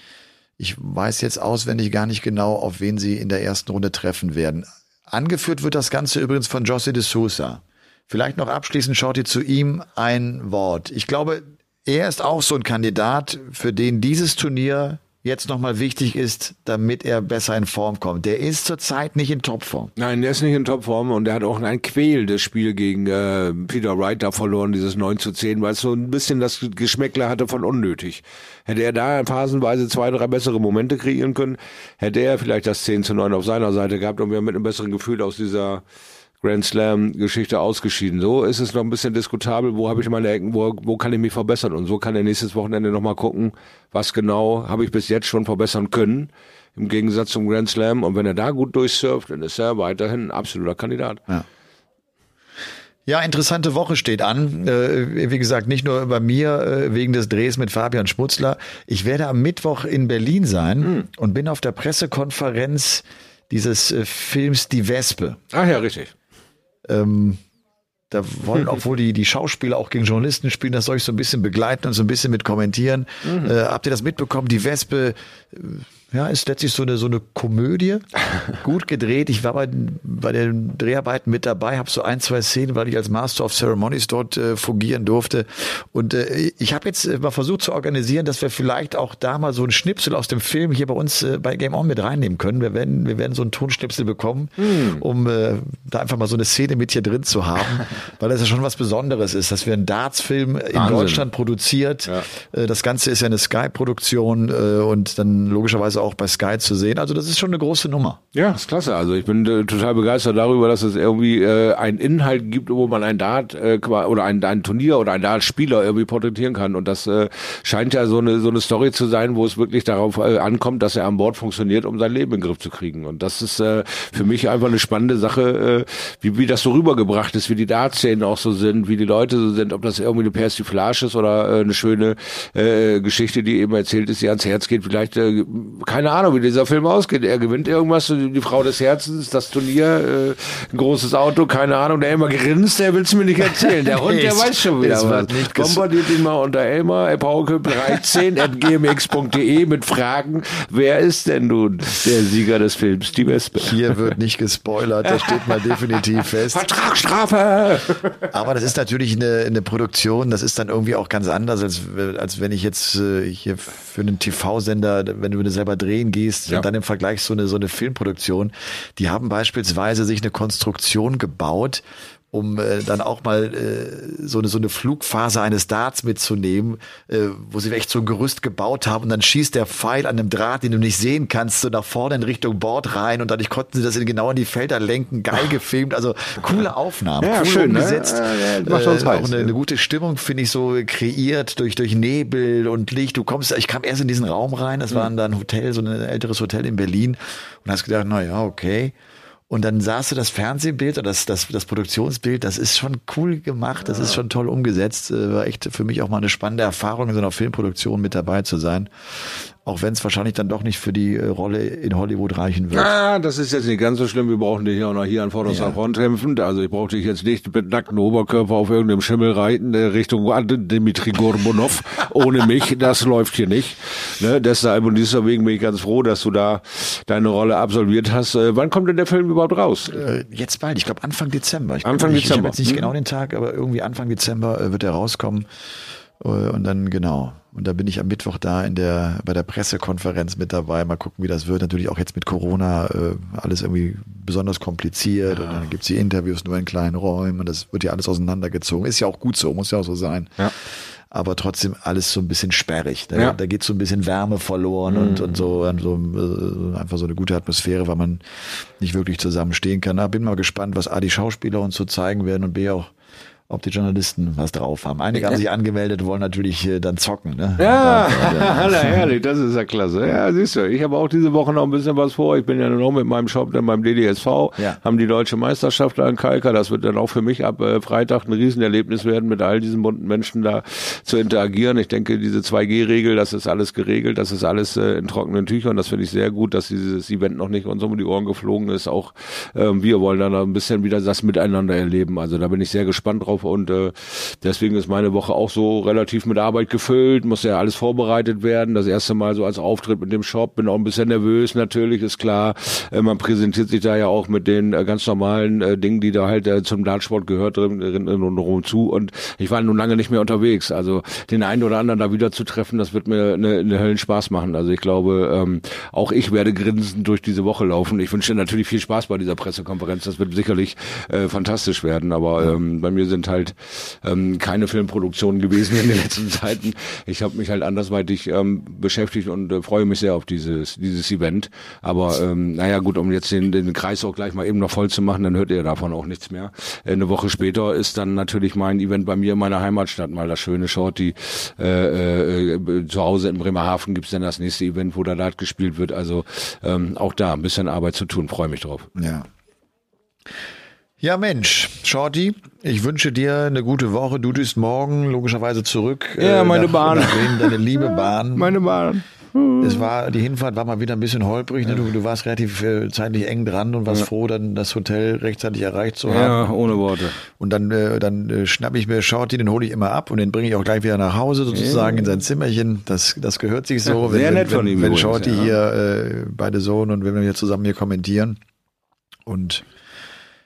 [0.57, 4.35] Ich weiß jetzt auswendig gar nicht genau, auf wen sie in der ersten Runde treffen
[4.35, 4.67] werden.
[5.03, 7.63] Angeführt wird das Ganze übrigens von José de Sousa.
[8.05, 10.91] Vielleicht noch abschließend, Shorty, zu ihm ein Wort.
[10.91, 11.41] Ich glaube,
[11.85, 17.05] er ist auch so ein Kandidat, für den dieses Turnier jetzt nochmal wichtig ist, damit
[17.05, 18.25] er besser in Form kommt.
[18.25, 19.89] Der ist zurzeit nicht in Topform.
[19.95, 23.53] Nein, der ist nicht in Topform und er hat auch ein quälendes Spiel gegen äh,
[23.53, 27.29] Peter Wright da verloren, dieses 9 zu 10, weil es so ein bisschen das Geschmäckler
[27.29, 28.23] hatte von unnötig.
[28.65, 31.57] Hätte er da phasenweise zwei, drei bessere Momente kreieren können,
[31.97, 34.63] hätte er vielleicht das 10 zu 9 auf seiner Seite gehabt und wir mit einem
[34.63, 35.83] besseren Gefühl aus dieser
[36.43, 38.19] Grand Slam-Geschichte ausgeschieden.
[38.19, 41.13] So ist es noch ein bisschen diskutabel, wo habe ich meine Ecken, wo, wo kann
[41.13, 41.71] ich mich verbessern?
[41.71, 43.53] Und so kann er nächstes Wochenende nochmal gucken,
[43.93, 46.29] was genau habe ich bis jetzt schon verbessern können,
[46.75, 48.03] im Gegensatz zum Grand Slam.
[48.03, 51.21] Und wenn er da gut durchsurft, dann ist er weiterhin ein absoluter Kandidat.
[51.27, 51.45] Ja.
[53.05, 54.65] Ja, interessante Woche steht an.
[54.65, 58.57] Äh, wie gesagt, nicht nur bei mir äh, wegen des Drehs mit Fabian Schmutzler.
[58.87, 61.03] Ich werde am Mittwoch in Berlin sein hm.
[61.17, 63.03] und bin auf der Pressekonferenz
[63.51, 65.35] dieses äh, Films Die Wespe.
[65.51, 66.15] Ach ja, richtig.
[66.89, 67.37] Ähm,
[68.09, 71.15] da wollen, obwohl die, die Schauspieler auch gegen Journalisten spielen, das soll ich so ein
[71.15, 73.07] bisschen begleiten und so ein bisschen mit kommentieren.
[73.23, 73.49] Mhm.
[73.49, 74.47] Äh, habt ihr das mitbekommen?
[74.47, 75.13] Die Wespe,
[75.53, 75.57] äh,
[76.13, 77.97] Ja, ist letztlich so eine, so eine Komödie.
[78.63, 79.31] Gut gedreht.
[79.31, 79.67] Ich war bei,
[80.03, 83.53] bei den Dreharbeiten mit dabei, habe so ein, zwei Szenen, weil ich als Master of
[83.53, 85.47] Ceremonies dort äh, fungieren durfte.
[85.91, 89.39] Und äh, ich habe jetzt äh, mal versucht zu organisieren, dass wir vielleicht auch da
[89.39, 92.01] mal so ein Schnipsel aus dem Film hier bei uns äh, bei Game On mit
[92.01, 92.61] reinnehmen können.
[92.61, 94.97] Wir werden, wir werden so einen Tonschnipsel bekommen, hm.
[94.99, 95.55] um äh,
[95.89, 97.79] da einfach mal so eine Szene mit hier drin zu haben,
[98.19, 102.05] weil das ja schon was Besonderes ist, dass wir einen Darts-Film in Deutschland produziert.
[102.05, 102.21] Ja.
[102.51, 106.75] Äh, das Ganze ist ja eine Sky-Produktion äh, und dann logischerweise auch bei Sky zu
[106.75, 106.99] sehen.
[106.99, 108.19] Also das ist schon eine große Nummer.
[108.33, 108.95] Ja, ist klasse.
[108.95, 112.87] Also ich bin äh, total begeistert darüber, dass es irgendwie äh, einen Inhalt gibt, wo
[112.87, 116.75] man ein Dart äh, oder ein, ein Turnier oder ein Dart-Spieler irgendwie porträtieren kann.
[116.75, 117.29] Und das äh,
[117.63, 120.83] scheint ja so eine so eine Story zu sein, wo es wirklich darauf äh, ankommt,
[120.83, 123.05] dass er an Bord funktioniert, um sein Leben in den Griff zu kriegen.
[123.05, 125.91] Und das ist äh, für mich einfach eine spannende Sache, äh,
[126.21, 129.37] wie, wie das so rübergebracht ist, wie die Dart-Szenen auch so sind, wie die Leute
[129.37, 132.15] so sind, ob das irgendwie eine Persiflage ist oder äh, eine schöne
[132.53, 134.83] äh, Geschichte, die eben erzählt ist, die ans Herz geht.
[134.83, 135.43] Vielleicht, äh,
[135.93, 137.23] keine Ahnung, wie dieser Film ausgeht.
[137.23, 142.01] Er gewinnt irgendwas, die Frau des Herzens, das Turnier, äh, ein großes Auto, keine Ahnung.
[142.01, 143.85] Der immer grinst, der will es mir nicht erzählen.
[143.85, 145.27] Der Hund, der weiß schon wieder was.
[145.53, 150.41] Bombardiert ihn mal unter Elmar, Pauke 13 at gmx.de mit Fragen,
[150.71, 153.59] wer ist denn nun der Sieger des Films, die Wespe?
[153.59, 156.57] Hier wird nicht gespoilert, das steht mal definitiv fest.
[156.57, 157.79] Vertragsstrafe!
[158.31, 161.81] Aber das ist natürlich eine, eine Produktion, das ist dann irgendwie auch ganz anders, als,
[162.17, 166.57] als wenn ich jetzt äh, hier für einen TV-Sender, wenn du selber drehen gehst ja.
[166.57, 168.51] und dann im Vergleich so eine, so eine Filmproduktion,
[168.99, 171.83] die haben beispielsweise sich eine Konstruktion gebaut,
[172.33, 177.27] um äh, dann auch mal äh, so eine so eine Flugphase eines Darts mitzunehmen, äh,
[177.51, 180.31] wo sie echt so ein Gerüst gebaut haben und dann schießt der Pfeil an einem
[180.31, 183.51] Draht, den du nicht sehen kannst, so nach vorne in Richtung Bord rein und dadurch
[183.51, 187.41] konnten sie das in, genau in die Felder lenken, geil gefilmt, also coole Aufnahmen, ja,
[187.41, 187.79] cool schön, ne?
[187.79, 188.21] umgesetzt, ne?
[188.21, 191.93] ja, ja, äh, heiß, auch eine, eine gute Stimmung finde ich so kreiert durch durch
[191.93, 193.15] Nebel und Licht.
[193.15, 194.95] Du kommst, ich kam erst in diesen Raum rein, das mhm.
[194.95, 197.15] war dann ein Hotel, so ein älteres Hotel in Berlin
[197.63, 198.91] und hast gedacht, na ja, okay
[199.53, 203.39] und dann sahst du das Fernsehbild oder das, das, das Produktionsbild, das ist schon cool
[203.39, 204.05] gemacht, das ja.
[204.05, 205.11] ist schon toll umgesetzt.
[205.11, 208.15] Äh, war echt für mich auch mal eine spannende Erfahrung, in so einer Filmproduktion mit
[208.15, 208.89] dabei zu sein.
[209.65, 212.83] Auch wenn es wahrscheinlich dann doch nicht für die äh, Rolle in Hollywood reichen wird.
[212.83, 214.27] Ah, das ist jetzt nicht ganz so schlimm.
[214.27, 215.71] Wir brauchen dich ja auch noch hier an vorderster ja.
[215.71, 216.37] Front kämpfen.
[216.37, 220.29] Also ich brauche dich jetzt nicht mit nacktem Oberkörper auf irgendeinem Schimmel reiten äh, Richtung
[220.67, 221.81] Dimitri Gorbunov.
[222.11, 223.77] Ohne mich, das läuft hier nicht.
[224.19, 224.41] Ne?
[224.41, 226.61] Deshalb und deswegen bin ich ganz froh, dass du da
[227.05, 228.35] deine Rolle absolviert hast.
[228.35, 229.87] Äh, wann kommt denn der Film überhaupt raus?
[229.87, 230.77] Äh, jetzt bald.
[230.77, 231.77] Ich glaube Anfang Dezember.
[231.77, 232.33] Ich Anfang nicht, Dezember.
[232.33, 232.75] Ich habe jetzt nicht mhm.
[232.75, 235.45] genau den Tag, aber irgendwie Anfang Dezember wird er rauskommen.
[236.19, 237.31] Und dann genau.
[237.55, 240.85] Und da bin ich am Mittwoch da in der, bei der Pressekonferenz mit dabei.
[240.85, 241.61] Mal gucken, wie das wird.
[241.61, 243.95] Natürlich auch jetzt mit Corona äh, alles irgendwie
[244.25, 245.37] besonders kompliziert.
[245.37, 245.45] Ja.
[245.45, 247.39] Und dann gibt's die Interviews nur in kleinen Räumen.
[247.39, 248.87] Und das wird ja alles auseinandergezogen.
[248.87, 250.29] Ist ja auch gut so, muss ja auch so sein.
[250.37, 250.51] Ja.
[251.11, 253.07] Aber trotzdem alles so ein bisschen sperrig.
[253.07, 253.33] Da, ja.
[253.33, 255.01] da geht so ein bisschen Wärme verloren mhm.
[255.01, 258.19] und, und so, und so äh, einfach so eine gute Atmosphäre, weil man
[258.79, 259.97] nicht wirklich zusammenstehen kann.
[259.97, 262.89] Da bin mal gespannt, was A, die Schauspieler uns so zeigen werden und B auch
[263.53, 265.01] ob die Journalisten was drauf haben.
[265.01, 267.35] Einige haben sich angemeldet und wollen natürlich äh, dann zocken.
[267.35, 267.55] Ne?
[267.59, 268.77] Ja, ja, ja.
[268.81, 270.07] herrlich, das ist ja klasse.
[270.07, 272.37] Ja, siehst du, ich habe auch diese Woche noch ein bisschen was vor.
[272.37, 274.25] Ich bin ja noch mit meinem Shop dann beim DDSV,
[274.57, 274.77] ja.
[274.83, 276.51] haben die deutsche Meisterschaft da in Kalka.
[276.51, 279.81] Das wird dann auch für mich ab äh, Freitag ein Riesenerlebnis werden, mit all diesen
[279.81, 280.63] bunten Menschen da
[281.03, 281.77] zu interagieren.
[281.77, 285.77] Ich denke, diese 2G-Regel, das ist alles geregelt, das ist alles äh, in trockenen Tüchern.
[285.77, 288.69] Das finde ich sehr gut, dass dieses Event noch nicht uns um die Ohren geflogen
[288.69, 288.87] ist.
[288.87, 289.13] Auch
[289.55, 292.19] ähm, wir wollen dann ein bisschen wieder das Miteinander erleben.
[292.19, 293.91] Also da bin ich sehr gespannt drauf und äh,
[294.43, 298.75] deswegen ist meine Woche auch so relativ mit Arbeit gefüllt, muss ja alles vorbereitet werden.
[298.75, 302.01] Das erste Mal so als Auftritt mit dem Shop, bin auch ein bisschen nervös natürlich,
[302.01, 302.55] ist klar.
[302.91, 306.11] Äh, man präsentiert sich da ja auch mit den äh, ganz normalen äh, Dingen, die
[306.11, 309.77] da halt äh, zum Dartsport gehört drin, drin und rum zu und ich war nun
[309.77, 310.71] lange nicht mehr unterwegs.
[310.71, 313.97] Also den einen oder anderen da wieder zu treffen, das wird mir eine, eine Höllen
[313.97, 314.55] Spaß machen.
[314.55, 317.99] Also ich glaube, ähm, auch ich werde grinsend durch diese Woche laufen.
[317.99, 320.03] Ich wünsche natürlich viel Spaß bei dieser Pressekonferenz.
[320.03, 320.75] Das wird sicherlich
[321.09, 322.11] äh, fantastisch werden.
[322.11, 323.55] Aber ähm, bei mir sind halt
[324.03, 326.73] ähm, keine Filmproduktionen gewesen in den letzten Zeiten.
[327.05, 331.09] Ich habe mich halt andersweitig ähm, beschäftigt und äh, freue mich sehr auf dieses dieses
[331.11, 331.49] Event.
[331.81, 334.89] Aber ähm, naja gut, um jetzt den, den Kreis auch gleich mal eben noch voll
[334.89, 336.51] zu machen, dann hört ihr davon auch nichts mehr.
[336.83, 340.27] Äh, eine Woche später ist dann natürlich mein Event bei mir in meiner Heimatstadt mal
[340.27, 341.13] das schöne Shorty.
[341.59, 345.77] Äh, äh, zu Hause in Bremerhaven gibt's dann das nächste Event, wo da Dart gespielt
[345.77, 345.91] wird.
[345.91, 346.25] Also
[346.63, 348.29] ähm, auch da ein bisschen Arbeit zu tun.
[348.29, 348.89] Freue mich drauf.
[348.99, 349.23] Ja.
[351.03, 354.21] Ja, Mensch, Shorty, ich wünsche dir eine gute Woche.
[354.21, 356.07] Du düst morgen logischerweise zurück.
[356.15, 356.99] Ja, äh, meine nach, Bahn.
[356.99, 358.37] Nach deine liebe Bahn.
[358.37, 359.03] Meine Bahn.
[359.65, 361.67] Es war, die Hinfahrt war mal wieder ein bisschen holprig.
[361.67, 361.75] Ne?
[361.75, 364.07] Du, du warst relativ äh, zeitlich eng dran und warst ja.
[364.07, 366.21] froh, dann das Hotel rechtzeitig erreicht zu haben.
[366.21, 367.09] Ja, ohne Worte.
[367.37, 370.21] Und dann, äh, dann äh, schnapp ich mir Shorty, den hole ich immer ab und
[370.21, 371.99] den bringe ich auch gleich wieder nach Hause sozusagen ja.
[371.99, 372.81] in sein Zimmerchen.
[372.85, 374.05] Das, das gehört sich so.
[374.05, 374.81] Ja, sehr wenn, nett wenn, von ihm.
[374.81, 375.43] Wenn Shorty ja.
[375.43, 378.39] hier äh, beide Sohn und wenn wir hier zusammen hier kommentieren.
[379.25, 379.65] Und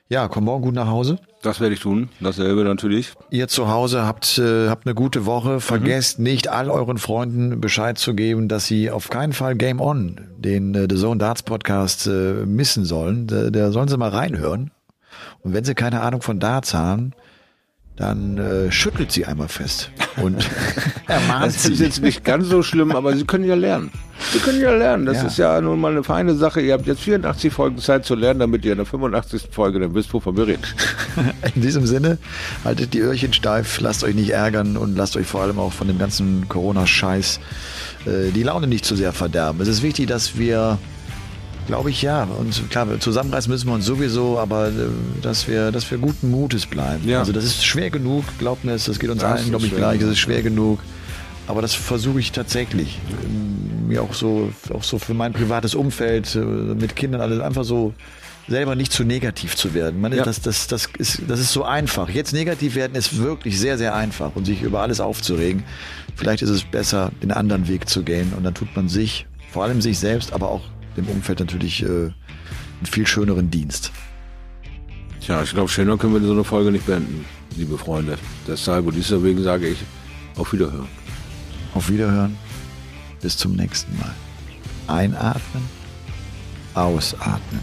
[0.10, 1.20] ja, komm morgen gut nach Hause.
[1.42, 2.10] Das werde ich tun.
[2.20, 3.14] Dasselbe natürlich.
[3.30, 5.60] Ihr zu Hause habt, äh, habt eine gute Woche.
[5.60, 6.24] Vergesst mhm.
[6.24, 10.74] nicht, all euren Freunden Bescheid zu geben, dass sie auf keinen Fall Game On, den
[10.76, 13.28] äh, The Zone Darts Podcast, äh, missen sollen.
[13.28, 14.72] Da, da sollen sie mal reinhören.
[15.42, 17.12] Und wenn sie keine Ahnung von Darts haben,
[17.98, 19.90] dann äh, schüttelt sie einmal fest
[20.22, 20.48] und
[21.08, 21.70] ermahnt das sie.
[21.70, 23.92] Das ist jetzt nicht ganz so schlimm, aber sie können ja lernen.
[24.32, 25.06] Sie können ja lernen.
[25.06, 25.28] Das ja.
[25.28, 26.62] ist ja nun mal eine feine Sache.
[26.62, 29.50] Ihr habt jetzt 84 Folgen Zeit zu lernen, damit ihr in der 85.
[29.52, 30.64] Folge dann wisst, wovon wir reden.
[31.56, 32.18] In diesem Sinne,
[32.64, 35.88] haltet die Öhrchen steif, lasst euch nicht ärgern und lasst euch vor allem auch von
[35.88, 37.40] dem ganzen Corona-Scheiß
[38.06, 39.62] äh, die Laune nicht zu sehr verderben.
[39.62, 40.78] Es ist wichtig, dass wir
[41.68, 42.24] Glaube ich ja.
[42.24, 44.72] Und klar, zusammenreißen müssen wir uns sowieso, aber äh,
[45.22, 47.08] dass wir, dass wir guten Mutes bleiben.
[47.08, 47.20] Ja.
[47.20, 49.76] Also das ist schwer genug, glaubt mir es, das geht uns das allen, glaube ich,
[49.76, 50.02] gleich.
[50.02, 50.80] Es ist schwer genug.
[51.46, 53.00] Aber das versuche ich tatsächlich.
[53.24, 57.64] Ähm, mir auch so, auch so für mein privates Umfeld, äh, mit Kindern, alles einfach
[57.64, 57.94] so
[58.48, 60.00] selber nicht zu negativ zu werden.
[60.00, 60.24] Man, ja.
[60.24, 62.10] das, das, das, ist, das ist so einfach.
[62.10, 65.64] Jetzt negativ werden ist wirklich sehr, sehr einfach und sich über alles aufzuregen.
[66.16, 69.64] Vielleicht ist es besser, den anderen Weg zu gehen und dann tut man sich, vor
[69.64, 70.62] allem sich selbst, aber auch
[70.98, 73.92] dem Umfeld natürlich äh, einen viel schöneren Dienst.
[75.22, 77.26] Tja, ich glaube, schöner können wir so eine Folge nicht beenden,
[77.56, 78.18] liebe Freunde.
[78.48, 79.80] Deshalb und deswegen sage ich
[80.36, 80.88] auf Wiederhören.
[81.74, 82.38] Auf Wiederhören.
[83.22, 84.14] Bis zum nächsten Mal.
[84.88, 85.64] Einatmen,
[86.74, 87.62] ausatmen.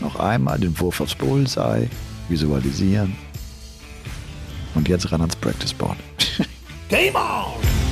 [0.00, 1.88] Noch einmal den Wurf aufs Bullseye,
[2.28, 3.14] visualisieren.
[4.74, 5.98] Und jetzt ran ans Practice Board.
[6.88, 7.91] Game on!